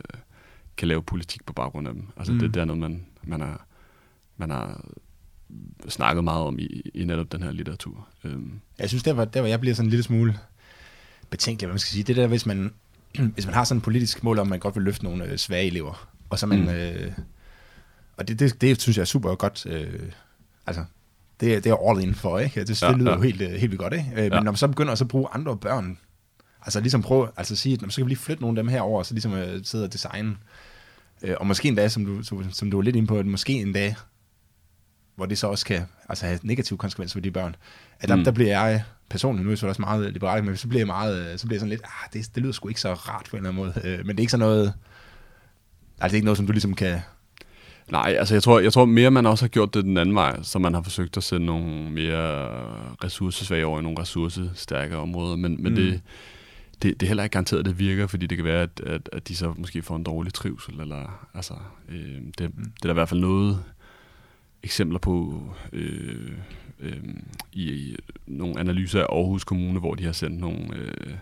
[0.76, 2.06] kan lave politik på baggrund af dem.
[2.16, 2.38] Altså mm.
[2.38, 3.66] det, det er noget, man, man, har,
[4.36, 4.84] man har
[5.88, 8.08] snakket meget om i, i netop den her litteratur.
[8.24, 8.60] Øhm.
[8.78, 10.38] Jeg synes, der var, der var jeg bliver sådan en lille smule
[11.30, 12.02] betænkelig, hvad man skal sige.
[12.02, 12.72] Det der, hvis man,
[13.34, 15.38] hvis man har sådan en politisk mål om, at man godt vil løfte nogle øh,
[15.38, 16.60] svage elever, og så man...
[16.60, 16.68] Mm.
[16.68, 17.12] Øh,
[18.16, 19.66] og det, det, det synes jeg er super godt.
[19.66, 20.12] Øh,
[20.66, 20.84] altså,
[21.40, 22.60] det, det er all in for, ikke?
[22.60, 23.16] Det, det ja, lyder ja.
[23.16, 24.10] jo helt, øh, helt vildt godt, ikke?
[24.12, 24.22] Øh, ja.
[24.22, 25.98] Men når man så begynder at så bruge andre børn,
[26.62, 28.80] altså ligesom prøve, altså sige, at så kan vi lige flytte nogle af dem her
[28.80, 30.36] over, så ligesom uh, sidde og designe.
[31.22, 33.26] Øh, og måske en dag, som du, som, som du var lidt inde på, at
[33.26, 33.96] måske en dag,
[35.16, 37.56] hvor det så også kan altså have negative konsekvenser for de børn,
[38.00, 38.24] at der, mm.
[38.24, 41.40] der bliver jeg personligt, nu er jeg også meget liberal, men så bliver jeg meget,
[41.40, 43.46] så bliver jeg sådan lidt, ah, det, det lyder sgu ikke så rart på en
[43.46, 43.72] eller anden måde.
[43.84, 44.74] Øh, men det er ikke sådan noget,
[46.00, 47.00] altså det er ikke noget, som du ligesom kan
[47.90, 50.42] Nej, altså jeg tror, jeg tror mere, man også har gjort det den anden vej,
[50.42, 52.48] så man har forsøgt at sende nogle mere
[53.04, 55.76] ressourcesvage over i nogle ressourcestærke områder, men, men mm.
[55.76, 56.00] det,
[56.82, 59.08] det, det er heller ikke garanteret, at det virker, fordi det kan være, at, at,
[59.12, 61.54] at de så måske får en dårlig trivsel, eller altså,
[61.88, 62.64] øh, det, mm.
[62.64, 63.64] det er der i hvert fald noget
[64.62, 66.32] eksempler på øh,
[66.80, 67.02] øh,
[67.52, 71.14] i, i nogle analyser af Aarhus Kommune, hvor de har sendt nogle øh,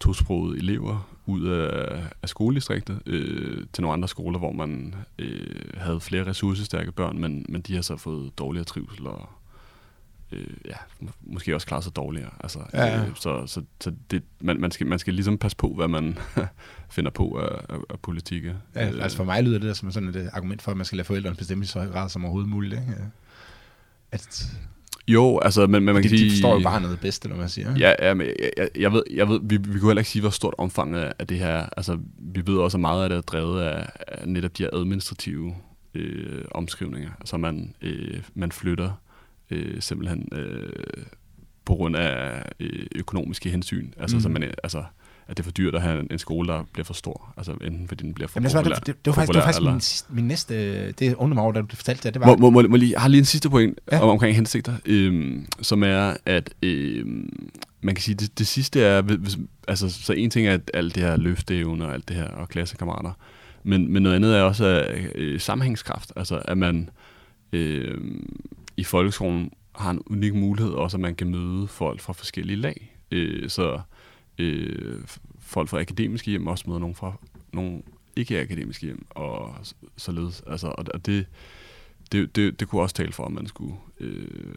[0.00, 6.00] tosprogede elever ud af, af skoledistriktet øh, til nogle andre skoler, hvor man øh, havde
[6.00, 9.28] flere ressourcestærke børn, men, men de har så fået dårligere trivsel og
[10.32, 10.76] øh, ja,
[11.20, 12.30] måske også klaret sig dårligere.
[12.40, 13.02] Altså, ja.
[13.02, 16.18] Øh, så så, så det, man, man, skal, man skal ligesom passe på, hvad man
[16.96, 18.44] finder på af, af, af politik.
[18.44, 20.86] Ja, øh, altså for mig lyder det der som sådan et argument for, at man
[20.86, 22.72] skal lade forældrene bestemme i så høj grad som overhovedet muligt.
[22.72, 22.94] Ikke?
[24.12, 24.46] At,
[25.08, 26.24] jo, altså, men, men man kan de, sige...
[26.24, 27.78] De forstår jo bare noget bedst, eller man siger.
[27.78, 30.22] Ja, ja men jeg, jeg, jeg ved, jeg ved vi, vi kunne heller ikke sige,
[30.22, 33.22] hvor stort omfanget af det her Altså, vi ved også, at meget af det er
[33.22, 35.54] drevet af, af netop de her administrative
[35.94, 37.10] øh, omskrivninger.
[37.20, 38.90] Altså, man, øh, man flytter
[39.50, 40.72] øh, simpelthen øh,
[41.64, 43.90] på grund af øh, økonomiske hensyn.
[43.96, 44.20] Altså, mm.
[44.20, 44.84] så man, altså,
[45.28, 47.34] at det er for dyrt at have en skole, der bliver for stor.
[47.36, 48.74] Altså enten fordi den bliver for Jamen, populær.
[48.74, 50.92] Det, det, det, var faktisk, det var faktisk min, min næste...
[50.92, 52.14] Det undrer mig over, da du fortalte det.
[52.14, 54.00] det var, må, må, må, må lige, jeg har lige en sidste point ja.
[54.00, 59.02] om, omkring hensigter, øhm, som er, at øhm, man kan sige, det, det sidste er...
[59.02, 62.28] Hvis, altså, så en ting er at alt det her løfteevne og alt det her,
[62.28, 63.12] og klassekammerater.
[63.64, 66.12] Men, men noget andet er også øh, sammenhængskraft.
[66.16, 66.90] Altså, at man
[67.52, 67.98] øh,
[68.76, 72.96] i folkeskolen har en unik mulighed også, at man kan møde folk fra forskellige lag.
[73.10, 73.80] Øh, så
[74.38, 74.98] øh,
[75.38, 77.12] folk fra akademiske hjem også møder nogen fra
[77.52, 77.82] nogle
[78.16, 79.54] ikke-akademiske hjem, og
[79.96, 80.42] således.
[80.46, 81.26] Altså, og det,
[82.12, 84.54] det, det, det kunne også tale for, at man skulle øh,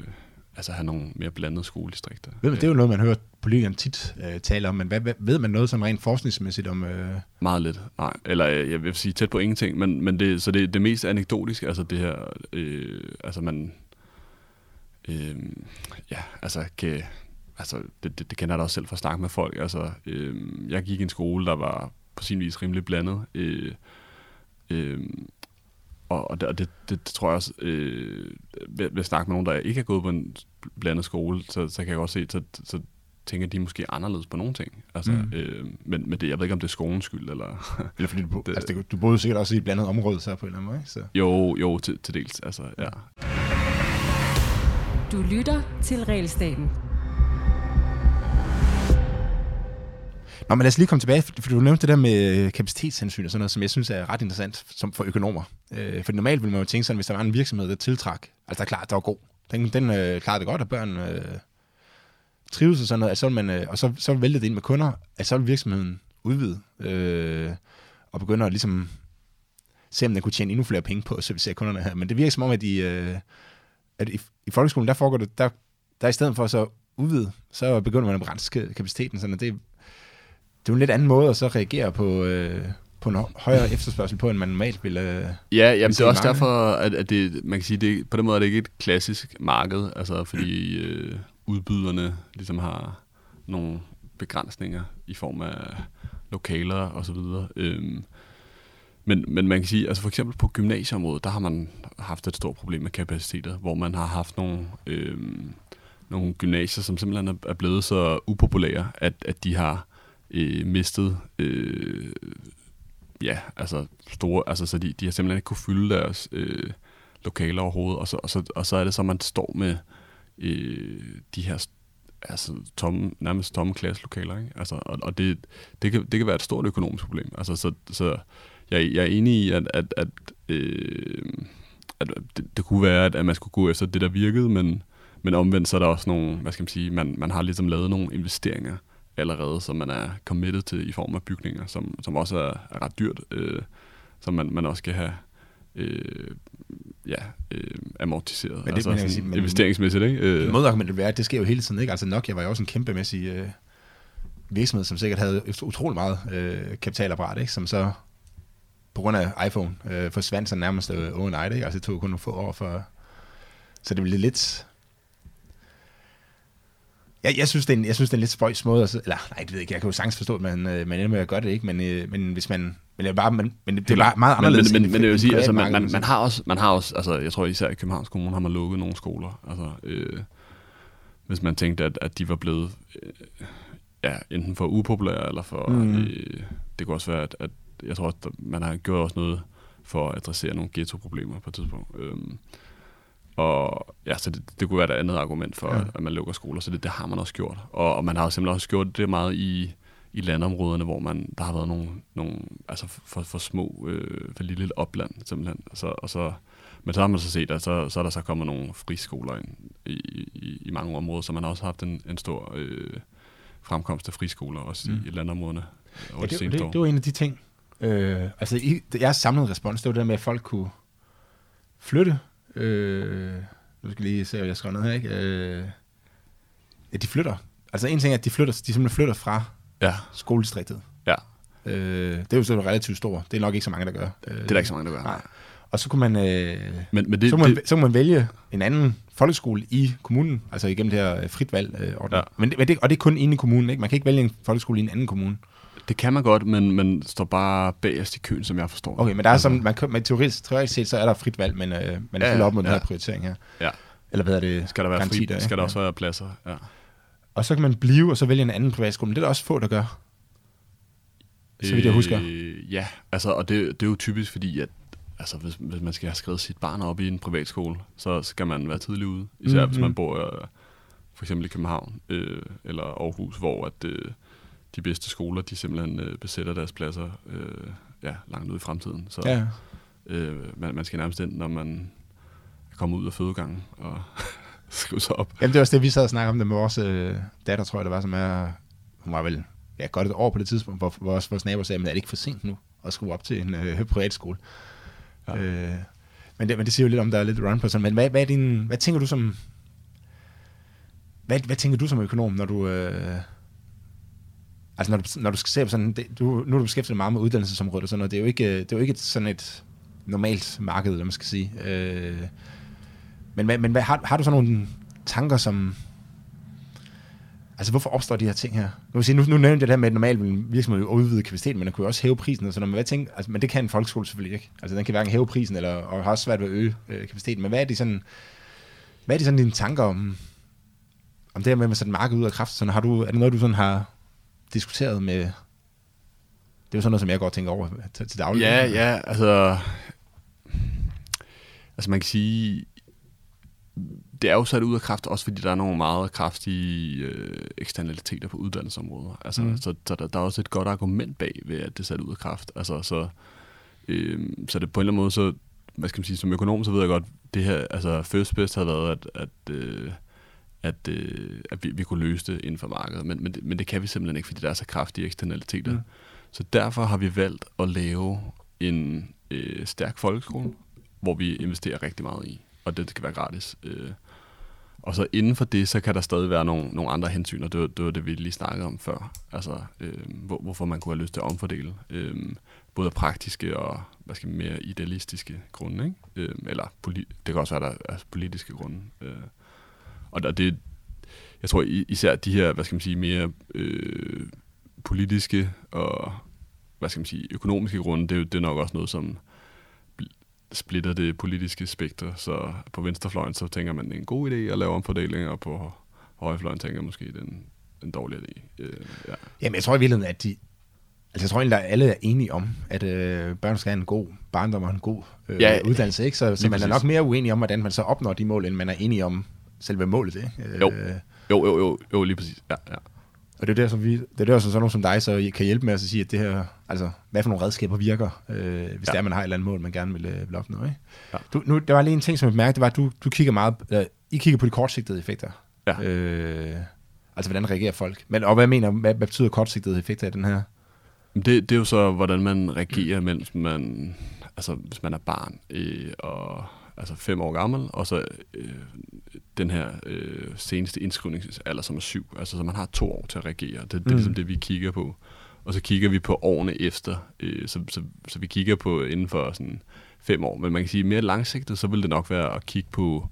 [0.56, 2.32] altså have nogle mere blandede skoledistrikter.
[2.42, 5.14] Ved, det er jo noget, man hører politikerne tit øh, tale om, men hvad, hvad,
[5.20, 6.84] ved man noget sådan rent forskningsmæssigt om...
[6.84, 7.16] Øh...
[7.42, 8.14] Meget lidt, nej.
[8.26, 11.06] Eller øh, jeg vil sige tæt på ingenting, men, men det, så det, det mest
[11.06, 12.16] anekdotiske, altså det her,
[12.54, 13.74] øh, altså man,
[15.08, 15.36] øh,
[16.12, 17.04] ja, altså kan,
[17.58, 19.58] altså, det, det, det kender jeg da også selv fra at snakke med folk.
[19.60, 20.36] Altså, øh,
[20.72, 23.26] jeg gik i en skole, der var på sin vis rimelig blandet.
[23.36, 23.74] Øh,
[24.70, 25.00] øh,
[26.10, 28.32] og det, det, det, det tror jeg også, øh,
[28.70, 30.36] ved, ved at snakke med nogen, der ikke har gået på en
[30.80, 32.80] blandet skole, så, så kan jeg også se, så, så
[33.26, 34.84] tænker de måske anderledes på nogle ting.
[34.96, 35.34] Altså, mm.
[35.34, 37.78] øh, men, men det, jeg ved ikke, om det er skolens skyld, eller...
[37.98, 40.36] eller fordi du, det, altså, det, du boede sikkert også i et blandet område, så
[40.36, 40.90] på en eller anden måde, ikke?
[40.90, 41.04] Så.
[41.16, 42.90] Jo, jo, til, til dels, altså, ja.
[45.12, 46.70] Du lytter til Realstaten.
[50.50, 53.26] Nå, men lad os lige komme tilbage, for du nævnte det der med øh, kapacitetshensyn
[53.26, 55.44] og sådan noget, som jeg synes er ret interessant som for økonomer.
[55.72, 58.32] Øh, for normalt ville man jo tænke sådan, hvis der var en virksomhed, der tiltræk,
[58.48, 59.18] altså der er klart, der var god.
[59.52, 61.22] Den, den øh, klarede det godt, at børn øh,
[62.52, 64.62] trives og sådan noget, altså, så man, øh, og så, så væltede det ind med
[64.62, 67.52] kunder, at så vil virksomheden udvide øh,
[68.12, 68.90] og begynder at ligesom
[69.92, 71.96] se, om den kunne tjene endnu flere penge på at servicere kunderne her.
[71.96, 73.16] Men det virker som om, at, de, øh,
[74.00, 74.20] at i,
[74.50, 75.50] i folkeskolen, der foregår det, der,
[76.02, 79.54] der i stedet for så udvide, så begynder man at begrænse kapaciteten, sådan at det,
[80.66, 82.66] det er en lidt anden måde at så reagere på, øh,
[83.02, 86.24] på en højere efterspørgsel på, end man normalt ville øh, Ja, jamen, det er også
[86.24, 86.34] mange.
[86.34, 88.78] derfor, at, at det, man kan sige, det, på den måde er det ikke et
[88.78, 93.04] klassisk marked, altså fordi øh, udbyderne ligesom har
[93.48, 93.80] nogle
[94.18, 95.76] begrænsninger i form af
[96.32, 97.48] lokaler og så videre.
[97.56, 98.04] Øhm,
[99.06, 102.36] men, men man kan sige, altså for eksempel på gymnasieområdet, der har man haft et
[102.36, 105.18] stort problem med kapaciteter, hvor man har haft nogle, øh,
[106.10, 109.88] nogle gymnasier, som simpelthen er blevet så upopulære, at, at de har
[110.32, 112.12] øh, mistet øh,
[113.24, 116.72] ja, altså store, altså så de, de har simpelthen ikke kunne fylde deres øh,
[117.26, 119.78] lokaler overhovedet, og så, og, så, og så er det så, man står med
[120.38, 121.02] øh,
[121.36, 121.68] de her
[122.22, 124.38] altså, tomme, nærmest tomme klasselokaler.
[124.38, 124.52] Ikke?
[124.56, 125.46] Altså, og og det,
[125.82, 127.32] det, kan, det kan være et stort økonomisk problem.
[127.38, 128.18] Altså, så, så
[128.72, 130.08] jeg, jeg er enig i, at, at, at,
[130.50, 131.22] øh,
[132.00, 134.84] at det, det kunne være, at, at man skulle gå efter det, der virkede, men,
[135.24, 137.68] men omvendt så er der også nogle, hvad skal man sige, man, man har ligesom
[137.68, 138.78] lavet nogle investeringer
[139.18, 142.82] allerede, som man er committed til i form af bygninger, som, som også er, er
[142.86, 143.62] ret dyrt, øh,
[144.20, 145.12] som man, man også skal have
[145.76, 146.28] øh,
[147.08, 147.16] ja,
[147.52, 147.62] øh,
[148.00, 150.04] amortiseret, Men det- altså sådan sige, men- investeringsmæssigt.
[150.04, 150.20] Ikke?
[150.20, 151.92] Øh, Modargumentet være, at det sker jo hele tiden, ikke?
[151.92, 153.48] Altså Nokia var jo også en kæmpemæssig øh,
[154.50, 157.52] virksomhed, som sikkert havde utrolig meget øh, kapitalapparat, ikke?
[157.52, 157.92] Som så
[159.00, 161.66] på grund af iPhone øh, forsvandt så nærmest øh, overnight, ikke?
[161.66, 162.84] Altså det tog kun nogle få år for...
[163.84, 164.66] Så det blev lidt...
[167.24, 168.96] Jeg, jeg, synes, det er en, jeg synes, det er en lidt spøjs måde at...
[168.96, 169.74] Eller, nej, det ved jeg ikke.
[169.74, 171.66] Jeg kan jo sagtens forstå, at man, øh, man ender med at gøre det, ikke?
[171.66, 172.60] Men, øh, men hvis man...
[172.98, 174.74] Men det er, bare, men, men det er bare meget anderledes.
[174.74, 176.96] Men, men, men, det vil sige, altså, man, man, man, har også, man har også,
[176.96, 179.40] altså, jeg tror især i Københavns Kommune har man lukket nogle skoler.
[179.50, 180.20] Altså, øh,
[181.28, 182.72] hvis man tænkte, at, at de var blevet
[183.04, 183.12] øh,
[184.04, 185.70] ja, enten for upopulære, eller for...
[185.70, 185.98] Mm.
[185.98, 186.44] Øh,
[186.80, 187.50] det kunne også være, at, at
[187.84, 189.42] jeg tror, at man har gjort også noget
[189.84, 191.88] for at adressere nogle ghetto-problemer på et tidspunkt.
[191.96, 192.38] Øhm,
[193.36, 195.84] og ja, så det, det kunne være et andet argument for, Ja.
[195.96, 197.58] at man lukker skoler, så det, det har man også gjort.
[197.72, 199.76] Og, og man har simpelthen også gjort det meget i,
[200.14, 202.36] i landområderne, hvor man, der har været nogle, nogle
[202.70, 205.60] altså for, for små, øh, for lille opland simpelthen.
[205.74, 206.34] Så, og så,
[206.84, 209.36] men så har man så set, at så, så er der så kommet nogle friskoler
[209.38, 209.48] ind
[209.86, 209.92] i,
[210.36, 212.94] i, i mange områder, så man har også haft en, en stor øh,
[213.62, 214.98] fremkomst af friskoler, også mm.
[215.06, 215.64] i, i landområderne.
[216.20, 217.40] Ja, de det, det, det var en af de ting.
[217.82, 220.70] Øh, altså, i, jeres samlede respons, det var det der med, at folk kunne
[221.80, 222.20] flytte.
[222.56, 223.34] Øh,
[223.84, 225.10] nu skal jeg lige se, hvad jeg skrev ned her, ikke?
[225.10, 225.64] Øh,
[226.94, 227.36] ja, de flytter.
[227.74, 229.44] Altså, en ting er, at de flytter, de simpelthen flytter fra
[229.82, 230.82] Ja, skoledistriktet.
[231.08, 231.16] ja.
[231.66, 233.24] Øh, det er jo så relativt stort.
[233.32, 234.10] Det er nok ikke så mange, der gør.
[234.28, 235.04] Øh, Det er der ikke så mange, der gør.
[235.04, 235.22] Nej.
[235.72, 237.94] Og så kunne man, øh, Men, men det, så, kunne man, det, så kunne man
[237.94, 242.14] vælge en anden folkeskole i kommunen, altså igennem det her øh, frit valg øh, ordning.
[242.14, 242.22] Ja.
[242.38, 243.80] Men, men det, og det er kun inde i kommunen, ikke?
[243.82, 245.38] Man kan ikke vælge en folkeskole i en anden kommune.
[245.90, 249.00] Det kan man godt, men man står bare bagerst i køen, som jeg forstår.
[249.00, 251.38] Okay, men der er Altså, som, man, men teoretisk, teoretisk set, så er der frit
[251.38, 252.78] valg, men øh, man Ja, ja, op mod den ja.
[252.78, 253.36] her prioritering her.
[253.62, 253.70] Ja.
[254.12, 254.70] Eller hvad er det?
[254.70, 256.56] Skal der være fri, der, skal der også være pladser, ja.
[257.36, 259.10] Og så kan man blive, og så vælge en anden privatskole.
[259.10, 260.00] Men det er der også få, der gør.
[261.64, 262.20] Så vidt jeg husker.
[262.24, 264.70] Øh, ja, altså, og det, det er jo typisk fordi, at
[265.20, 268.48] altså, hvis, hvis man skal have skrevet sit barn op i en privatskole, så skal
[268.48, 269.28] man være tidlig ude.
[269.40, 269.70] Især mm-hmm.
[269.70, 269.82] hvis Mhm.
[269.82, 270.48] man bor øh,
[271.14, 274.12] for eksempel i København øh, eller Aarhus, hvor at, øh,
[274.76, 277.68] de bedste skoler, de simpelthen øh, besætter deres pladser øh,
[278.04, 279.08] ja, langt ud i fremtiden.
[279.10, 279.46] Så Ja.
[280.06, 281.92] øh, man, man skal nærmest ind, når man
[282.78, 284.02] kommer ud af fødegangen og
[284.70, 285.34] skrive sig op.
[285.42, 287.16] Jamen, det var også det, vi sad og snakkede om det med vores øh,
[287.48, 288.52] datter, tror jeg, det var, som er,
[289.00, 289.44] hun var vel
[289.80, 291.96] ja, godt et år på det tidspunkt, hvor, hvor vores, naboer sagde, men er det
[291.96, 294.38] ikke for sent nu at skrue op til en øh, privatskole?
[295.28, 295.38] Ja.
[295.38, 295.76] Øh,
[296.40, 297.84] men, det, men det siger jo lidt om, der er lidt run på sådan.
[297.84, 299.36] Men hvad, hvad, er din, hvad tænker du som...
[301.26, 302.68] Hvad, hvad tænker du som økonom, når du...
[302.68, 303.16] Øh,
[304.80, 305.92] altså, når du, når du skal se på sådan...
[305.92, 308.12] Det, du, nu er du beskæftiget dig meget med uddannelsesområdet og sådan noget.
[308.12, 309.64] Det er jo ikke, det er jo ikke sådan et
[310.06, 311.52] normalt marked, eller man skal sige.
[311.66, 312.18] Øh,
[313.36, 314.68] men men hvad, har, har du sådan nogle
[315.06, 315.76] tanker, som...
[317.58, 318.64] Altså, hvorfor opstår de her ting her?
[318.64, 320.88] Nu, vil sige, nu, nu nævnte jeg det her med, at normalt vil virksomhed jo
[320.88, 322.70] udvide kapaciteten, men den kunne jo også hæve prisen og sådan noget.
[322.70, 324.50] Men, hvad tænker, altså, men det kan en folkeskole selvfølgelig ikke.
[324.62, 327.08] Altså, den kan hverken hæve prisen, eller og har også svært ved at øge øh,
[327.08, 327.42] kapaciteten.
[327.42, 328.04] Men hvad er det sådan...
[329.06, 330.18] Hvad er det sådan dine tanker om,
[331.34, 332.52] om det her med at sætte markedet ud af kraft?
[332.52, 333.86] Sådan, har du, er det noget, du sådan har
[334.54, 335.18] diskuteret med...
[335.20, 338.42] Det er jo sådan noget, som jeg og tænker over til, til daglig.
[338.42, 339.58] Ja, ja, altså...
[341.78, 342.66] Altså man kan sige,
[344.22, 347.46] det er jo sat ud af kraft, også fordi der er nogle meget kraftige øh,
[347.58, 349.18] eksternaliteter på uddannelsesområdet.
[349.26, 349.48] Altså, Mm.
[349.48, 349.58] mm.
[349.58, 352.12] Så der, der er også et godt argument bag ved, at det er sat ud
[352.12, 352.52] af kraft.
[352.56, 353.08] Altså, så,
[353.88, 355.34] øh, så det på en eller anden måde, så,
[355.76, 358.56] hvad skal man sige, som økonom, så ved jeg godt, det her, altså first best
[358.56, 359.92] havde været, at, at, øh,
[360.64, 363.60] at, øh, at vi, vi kunne løse det inden for markedet, men, men, det, men
[363.60, 365.72] det kan vi simpelthen ikke, fordi der er så kraftige eksternaliteter.
[365.72, 365.80] Mm.
[366.32, 368.22] Så derfor har vi valgt at lave
[368.60, 370.54] en øh, stærk folkeskole,
[371.00, 373.56] hvor vi investerer rigtig meget i, og det skal være gratis.
[373.64, 373.92] Øh,
[374.82, 377.52] og så inden for det, så kan der stadig være nogle, nogle andre hensyn, og
[377.52, 379.12] det var, det var det, vi lige snakkede om før.
[379.32, 381.74] Altså, øh, hvor, hvorfor man kunne have lyst til at omfordele.
[381.90, 382.16] Øh,
[382.76, 385.86] både af praktiske og hvad skal man, mere idealistiske grunde.
[385.86, 386.30] Ikke?
[386.32, 388.80] Øh, eller poli- det kan også være, der er politiske grunde.
[389.02, 389.14] Øh,
[390.12, 390.58] og der, det,
[391.42, 394.26] jeg tror især de her, hvad skal man sige, mere øh,
[394.84, 396.14] politiske og
[396.80, 399.18] hvad skal man sige, økonomiske grunde, det, er jo- det er nok også noget, som
[400.52, 402.14] splitter det politiske spektre.
[402.16, 405.40] Så på venstrefløjen, så tænker man, det er en god idé at lave omfordelinger, og
[405.40, 405.72] på
[406.16, 407.44] højrefløjen tænker måske, det er en,
[407.84, 408.42] en dårlig idé.
[408.60, 408.74] Øh,
[409.08, 409.14] ja.
[409.42, 410.36] Jamen, jeg tror i virkeligheden, at de...
[411.14, 413.86] Altså, jeg tror egentlig, at alle er enige om, at øh, børn skal have en
[413.86, 416.18] god barndom og en god øh, Ja, uddannelse, ikke?
[416.18, 416.70] Så, så man er præcis.
[416.70, 419.26] nok mere uenig om, hvordan man så opnår de mål, end man er enige om
[419.60, 420.32] selve målet, ikke?
[420.46, 420.72] Øh, Jo.
[421.30, 422.44] Jo, jo, jo, jo lige præcis.
[422.50, 422.76] Ja, ja.
[423.40, 425.32] Og det er der, som vi, det er der, så sådan nogen som dig så
[425.36, 428.38] kan hjælpe med at sige, at det her, altså, hvad for nogle redskaber virker, øh,
[428.78, 428.92] hvis ja.
[428.92, 430.64] det er, man har et eller andet mål, man gerne vil, øh, vil opnå.
[430.64, 430.78] Ikke?
[431.14, 431.18] Ja.
[431.34, 433.10] Du, nu, der var lige en ting, som jeg mærkede, det var, at du, du
[433.10, 435.32] kigger meget, øh, I kigger på de kortsigtede effekter.
[435.68, 435.82] Ja.
[435.82, 436.56] Øh,
[437.16, 438.06] altså, hvordan reagerer folk?
[438.08, 440.42] Men, og hvad mener, hvad, hvad betyder kortsigtede effekter i den her?
[441.16, 443.96] Det, det er jo så, hvordan man reagerer, mens man,
[444.38, 446.44] altså hvis man er barn øh, og
[446.80, 448.50] altså fem år gammel, og så øh,
[449.38, 452.06] den her øh, seneste indskrivningsalder, som er syv.
[452.20, 453.62] Altså, så man har to år til at reagere.
[453.62, 453.96] Det, det er mm.
[453.96, 454.96] ligesom det, vi kigger på.
[455.46, 456.96] Og så kigger vi på årene efter.
[457.20, 459.62] Øh, så, så, så vi kigger på inden for sådan
[460.00, 460.38] fem år.
[460.38, 463.10] Men man kan sige, mere langsigtet, så vil det nok være at kigge på,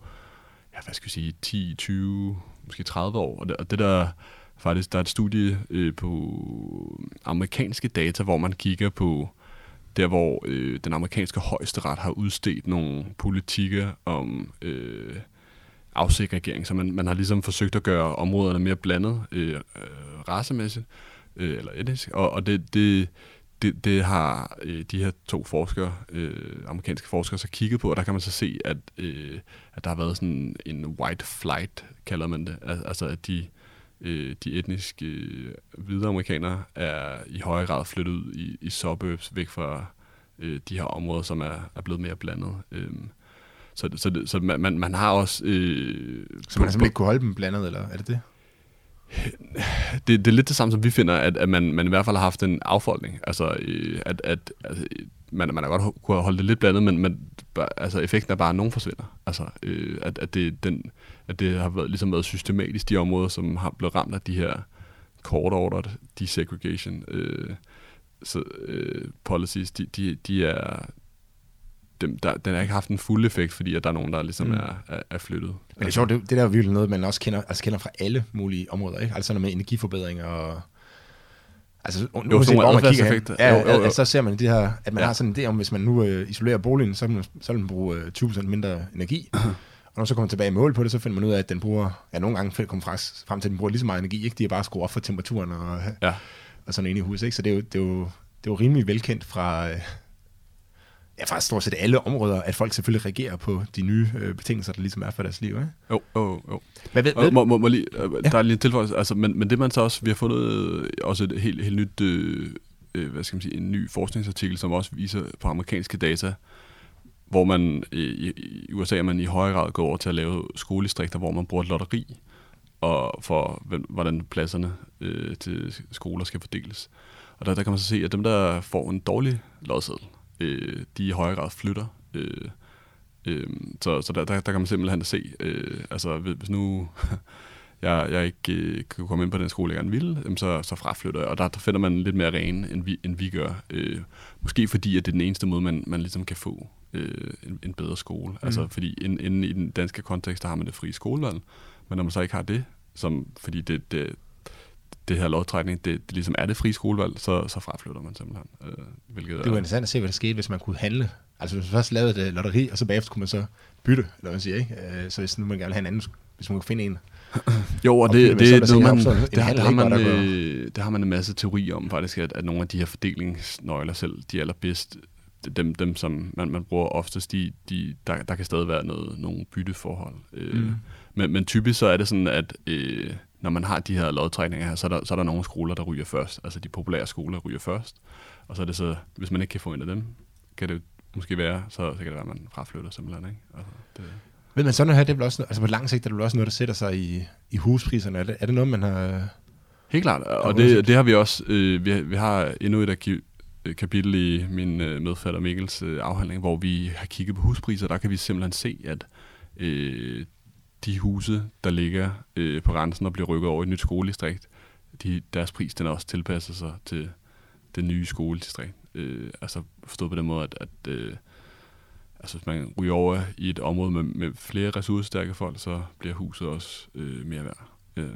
[0.74, 3.40] ja, hvad skal vi sige, 10, 20, måske 30 år.
[3.40, 4.08] Og det, og det der
[4.58, 9.30] faktisk, der er et studie øh, på amerikanske data, hvor man kigger på
[9.98, 15.16] der, hvor øh, den amerikanske højesteret har udstedt nogle politikker om øh,
[15.96, 16.68] afsegregering.
[16.68, 19.62] Så man, man har ligesom forsøgt at gøre områderne mere blandet øh, øh,
[20.28, 20.86] racemæssigt
[21.36, 22.10] øh, eller etnisk.
[22.14, 23.10] Og, og det, det,
[23.62, 27.96] det, det har øh, de her to forskere, øh, amerikanske forskere, så kigget på, og
[27.96, 29.40] der kan man så se, at, øh,
[29.74, 32.58] at der har været sådan en white flight, kalder man det.
[32.62, 33.48] Altså at de,
[34.02, 39.36] øh, de etniske øh, hvide amerikanere er i højere grad flyttet ud i, i suburbs,
[39.36, 39.86] væk fra
[40.40, 42.56] øh, de her områder, som er, er blevet mere blandet.
[42.72, 42.90] Øh,
[43.76, 45.46] så, så, så man, man har også...
[45.46, 48.20] Øh, så man har simpelthen ikke kunne holde dem blandet, eller er det det?
[50.08, 52.06] det, det er lidt det samme, som vi finder, at, at man, man i hvert
[52.06, 53.20] fald har haft en affoldning.
[53.28, 54.86] Altså, øh, at, at altså,
[55.32, 57.20] man, man har godt kunne holde det lidt blandet, men, men
[57.78, 59.18] altså, effekten er bare, at nogen forsvinder.
[59.26, 60.84] Altså, øh, at, at, det, den,
[61.28, 64.36] at det har været, ligesom været systematisk, de områder, som har blevet ramt af de
[64.36, 64.54] her
[65.24, 65.84] court ordered
[66.20, 67.50] desegregation øh,
[68.24, 70.86] så, øh, policies, de, de, de er,
[72.02, 74.24] dem, der, den har ikke haft en fuld effekt, fordi at der er nogen, der
[74.24, 74.54] ligesom mm.
[74.54, 75.50] er, er, er flyttet.
[75.50, 77.80] Men det er sjovt, det, det der er virkelig noget, man også kender, altså kender
[77.80, 79.16] fra alle mulige områder, ikke?
[79.16, 80.62] Altså noget med energiforbedringer og...
[81.84, 83.92] Altså, nu jo, sådan hvor man kigger hen, ja, jo, jo, jo.
[83.92, 85.06] så ser man det her, at man ja.
[85.06, 87.60] har sådan en idé om, hvis man nu øh, isolerer boligen, så, man, så vil
[87.60, 89.30] man bruge øh, 20% mindre energi.
[89.98, 91.40] og når man så kommer tilbage i mål på det, så finder man ud af,
[91.40, 92.84] at den bruger, ja, nogle gange kommer
[93.28, 94.36] frem til, at den bruger lige så meget energi, ikke?
[94.38, 96.14] De er bare skruet op for temperaturen og, ja.
[96.66, 97.36] og sådan en i huset, ikke?
[97.36, 99.78] Så det er jo, det er jo, det er jo rimelig velkendt fra, øh,
[101.20, 104.74] ja, fra stort set alle områder, at folk selvfølgelig reagerer på de nye øh, betingelser,
[104.74, 105.50] der ligesom er for deres liv.
[105.56, 105.68] Ikke?
[105.90, 106.62] Jo, jo, jo.
[106.94, 108.30] Hvad ved, ved, må, må, må lige, øh, ja.
[108.30, 110.52] Der er lige en tilføjelse, altså, men, men det man så også, vi har fundet
[110.52, 112.50] øh, også et helt, helt nyt, øh,
[112.96, 116.34] øh, hvad skal man sige, en ny forskningsartikel, som også viser på amerikanske data,
[117.30, 118.34] hvor man i,
[118.70, 121.46] i USA er man i højere grad går over til at lave skoledistrikter, hvor man
[121.46, 122.18] bruger et lotteri,
[122.82, 126.90] og for hvordan pladserne øh, til skoler skal fordeles.
[127.40, 130.08] Og der, der kan man så se, at dem, der får en dårlig lodseddel,
[130.40, 131.86] øh, de i højere grad flytter.
[132.14, 132.50] Øh,
[133.26, 133.48] øh,
[133.82, 136.90] så så der, der, der kan man simpelthen se, øh, altså hvis nu
[137.82, 140.64] jeg, jeg ikke øh, kan komme ind på den skole, jeg gerne vil, øh, så,
[140.64, 143.30] så fraflytter jeg, og der, der finder man lidt mere rene, end vi, end vi
[143.30, 143.64] gør.
[143.70, 144.02] Øh,
[144.42, 147.60] måske fordi, at det er den eneste måde, man, man ligesom kan få øh, en,
[147.64, 148.32] en bedre skole.
[148.32, 148.38] Mm.
[148.42, 151.40] Altså fordi inden, inden i den danske kontekst, der har man det frie skolevalg,
[151.90, 154.16] men når man så ikke har det, som, fordi det, det,
[155.08, 158.48] det her lovtrækning, det, det ligesom er det frie skolevalg, så, så fraflytter man simpelthen.
[158.62, 161.10] Øh, hvilket det var er, interessant at se, hvad der skete, hvis man kunne handle.
[161.40, 163.46] Altså hvis man først lavede et lotteri, og så bagefter kunne man så
[163.84, 164.76] bytte, eller hvad man siger, ikke?
[164.76, 166.02] Øh, så hvis nu man gerne vil have en anden,
[166.38, 166.98] hvis man kunne finde en.
[167.86, 171.10] jo, og det, det, det, man, det, det, har man, øh, det har man en
[171.10, 174.98] masse teori om faktisk, at, at nogle af de her fordelingsnøgler selv, de allerbedst,
[175.56, 179.20] dem, dem som man, man bruger oftest, de, de, der, der kan stadig være noget,
[179.20, 180.16] nogle bytteforhold.
[180.34, 180.76] Øh, mm.
[181.16, 184.68] men, men typisk så er det sådan, at øh, når man har de her lodtrækninger
[184.68, 186.40] her, så er, der, så er der nogle skoler, der ryger først.
[186.44, 187.96] Altså de populære skoler ryger først.
[188.48, 190.04] Og så er det så, hvis man ikke kan få en af dem,
[190.58, 190.82] kan det
[191.16, 193.26] måske være, så, så kan det være, at man fraflytter simpelthen.
[193.26, 193.40] Ikke?
[193.58, 194.06] Altså, det,
[194.56, 196.46] Ved man sådan her, det er også, altså på lang sigt er det også noget,
[196.46, 198.20] der sætter sig i, i huspriserne.
[198.20, 199.28] Er det, er det noget, man har...
[199.90, 201.44] Helt klart, og det, det har vi også.
[201.48, 203.22] Øh, vi, vi har endnu et arkiv,
[203.68, 207.88] Øh, kapitel i min øh, medfatter Mikkels øh, afhandling, hvor vi har kigget på huspriser.
[207.88, 209.08] Der kan vi simpelthen se, at
[209.58, 210.26] øh,
[210.86, 214.50] de huse, der ligger øh, på grænsen og bliver rykket over i et nyt skoledistrikt,
[215.04, 217.10] de, deres pris den også tilpasser sig til
[217.76, 218.74] det nye skoledistrikt.
[218.94, 221.16] Øh, altså forstået på den måde, at, at øh,
[222.20, 226.16] altså, hvis man ryger over i et område med, med flere ressourcestærke folk, så bliver
[226.16, 227.70] huset også øh, mere værd.
[227.98, 228.10] Øh,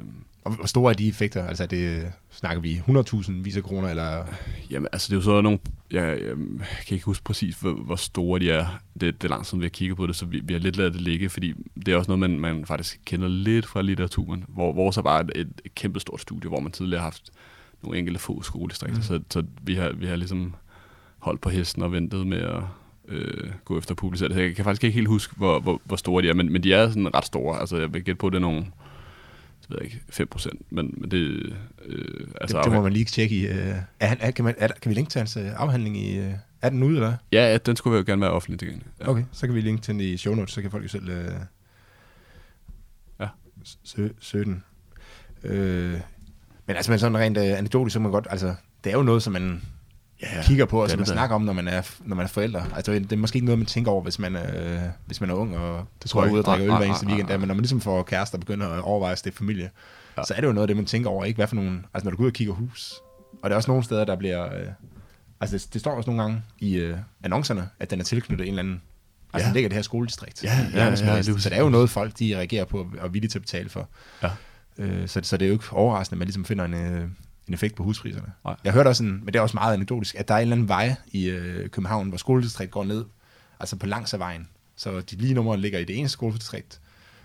[0.44, 1.46] og hvor store er de effekter?
[1.46, 3.88] Altså det, snakker vi 100.000 vis af kroner?
[3.88, 4.24] Eller?
[4.70, 5.58] Jamen altså det er jo så nogle,
[5.90, 6.36] jeg, jeg
[6.86, 8.66] kan ikke huske præcis, hvor, hvor store de er.
[9.00, 10.76] Det, det er langt siden vi har kigget på det, så vi, vi har lidt
[10.76, 11.54] ladet det ligge, fordi
[11.86, 15.20] det er også noget, man, man faktisk kender lidt fra litteraturen, hvor vores er bare
[15.20, 17.30] et, et, et kæmpe stort studie, hvor man tidligere har haft
[17.82, 19.02] nogle enkelte få skoledistrikter, mm.
[19.02, 20.54] så, så vi, har, vi har ligesom
[21.18, 22.62] holdt på hesten og ventet med at
[23.08, 24.36] øh, gå efter at publicere det.
[24.36, 26.62] Så jeg kan faktisk ikke helt huske, hvor, hvor, hvor store de er, men, men
[26.62, 27.60] de er sådan ret store.
[27.60, 28.66] Altså jeg vil gætte på, det er nogle
[29.70, 30.00] ved jeg ikke,
[30.34, 31.52] 5%, men, men det,
[31.84, 33.46] øh, altså, det, det, må man lige tjekke i.
[33.46, 36.18] Øh, er, han, er, kan, man, er, kan vi linke til hans øh, afhandling i...
[36.18, 36.32] Øh,
[36.62, 38.92] er den ude, eller ja, ja, den skulle jo gerne være offentlig tilgængelig.
[39.00, 39.08] Ja.
[39.08, 41.08] Okay, så kan vi linke til den i show notes, så kan folk jo selv
[41.08, 41.32] øh,
[43.20, 43.28] Ja.
[43.84, 44.64] sø, søge den.
[45.44, 46.00] Øh,
[46.66, 48.54] men altså, men sådan rent øh, anekdotisk, så man godt, altså,
[48.84, 49.62] det er jo noget, som man
[50.22, 52.24] Ja, ja, kigger på, og som man det snakker om, når man er, når man
[52.24, 52.64] er forældre.
[52.76, 55.34] Altså, det er måske ikke noget, man tænker over, hvis man, øh, hvis man er
[55.34, 56.46] ung, og Det tror jeg ud og ikke.
[56.50, 57.28] drikker øl hver eneste weekend.
[57.28, 59.62] men når man ligesom får kærester og begynder at overveje at stifte familie,
[60.16, 60.20] Ja.
[60.20, 60.24] ja.
[60.26, 62.04] så er det jo noget af det, man tænker over, ikke hvad for nogle, altså
[62.04, 62.94] når du går ud og kigger hus.
[63.42, 64.66] Og der er også nogle steder, der bliver, øh,
[65.40, 68.52] altså det, det står også nogle gange i øh, annoncerne, at den er tilknyttet en
[68.52, 68.82] eller anden,
[69.32, 69.48] altså Ja.
[69.48, 70.44] den ligger i det her skoledistrikt.
[70.44, 71.06] Ja, ja, ja, Madsen.
[71.34, 73.42] lige så det er jo noget, folk de reagerer på og er villige til at
[73.42, 73.88] betale for.
[74.22, 74.30] Ja.
[74.78, 77.08] Øh, så, så det er jo ikke overraskende, at man ligesom finder en, øh,
[77.48, 78.32] en effekt på huspriserne.
[78.44, 78.56] Nej.
[78.64, 80.56] Jeg hørte også, en, men det er også meget anekdotisk, at der er en eller
[80.56, 83.04] anden vej i øh, København, hvor skoledistrikt går ned,
[83.60, 84.48] altså på langs af vejen.
[84.76, 86.80] Så de lige numre ligger i det ene skoledistrikt,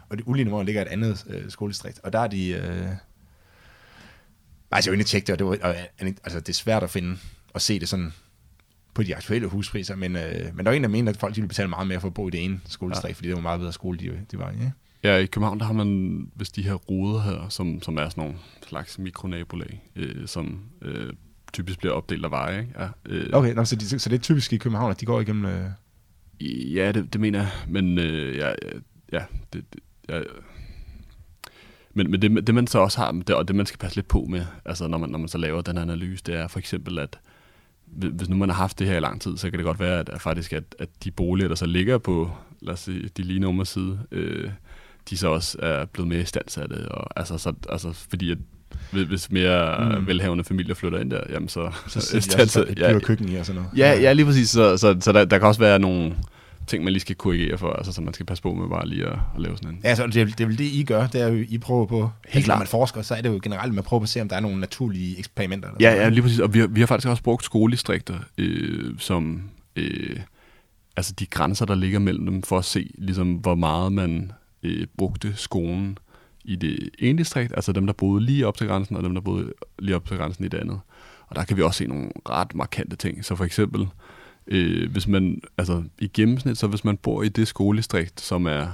[0.10, 2.00] og de ulige numre ligger i et andet øh, skoledistrikt.
[2.04, 2.50] Og der er de...
[2.50, 2.88] Øh,
[4.72, 6.54] altså, jeg var inde og tjekke det, og det, var, og, øh, altså, det er
[6.54, 7.18] svært at finde
[7.54, 8.14] og se det sådan
[8.94, 11.42] på de aktuelle huspriser, men, øh, men der er en, der mener, at folk de
[11.42, 13.18] ville betale meget mere for at bo i det ene skoledistrikt, ja.
[13.18, 14.56] fordi det var meget bedre skole, de, de var i.
[14.56, 14.72] Ja?
[15.04, 18.24] Ja, i København, der har man hvis de her ruder her, som, som er sådan
[18.24, 18.38] nogle
[18.68, 21.14] slags mikronabolag, øh, som øh,
[21.54, 22.60] typisk bliver opdelt af veje.
[22.60, 22.72] Ikke?
[22.80, 25.22] Ja, øh, Okay, nå, så, de, så det er typisk i København, at de går
[25.22, 25.46] igennem...
[25.46, 25.70] Øh,
[26.74, 28.54] Ja, det, det mener jeg, men øh, ja,
[29.12, 29.24] ja,
[29.54, 30.22] det, det, ja,
[31.94, 34.08] men, men det, det man så også har, det, og det man skal passe lidt
[34.08, 36.60] på med, altså når man, når man så laver den her analyse, det er for
[36.60, 37.20] eksempel, at
[37.86, 39.80] hvis hvis nu man har haft det her i lang tid, så kan det godt
[39.80, 42.32] være, at, at faktisk, at, at de boliger, der så ligger på,
[42.62, 44.52] lad os sige, de lige nummer side, øh,
[45.10, 48.38] de så også er blevet mere istandsatte, og altså, så, altså fordi at
[48.92, 50.08] hvis- mere Mm.
[50.08, 53.46] velhavende familier flytter ind der, jamen så, så sætter de også et køkken i og
[53.46, 53.78] sådan noget.
[53.78, 54.50] Ja, ja lige præcis.
[54.50, 56.16] Så, så, så der, der kan også være nogle
[56.68, 59.06] ting, man lige skal korrigere for, altså, så man skal passe på med bare lige
[59.06, 59.80] at, at lave sådan en.
[59.84, 61.98] Ja, så det, det er vel det, I gør, det er jo, I prøver på,
[62.00, 62.60] Helt altså, når klart.
[62.60, 64.40] man forsker, så er det jo generelt, man prøver på at se, om der er
[64.40, 65.70] nogle naturlige eksperimenter.
[65.70, 66.40] Eller Ja, sådan ja, lige præcis.
[66.40, 69.42] Og vi har, vi har faktisk også brugt skoledistrikter, øh, som
[69.76, 70.20] øh,
[70.98, 74.32] altså de grænser, der ligger mellem dem, for at se, ligesom, hvor meget man
[74.68, 75.98] øh, brugte skolen
[76.44, 79.22] i det ene distrikt, altså dem, der boede lige op til grænsen, og dem, der
[79.22, 80.80] boede lige op til grænsen i det andet.
[81.28, 83.26] Og der kan vi også se nogle ret markante ting.
[83.26, 83.88] Så for eksempel,
[84.48, 88.68] øh, hvis man, altså i gennemsnit, så hvis man bor i det skoledistrikt, som er,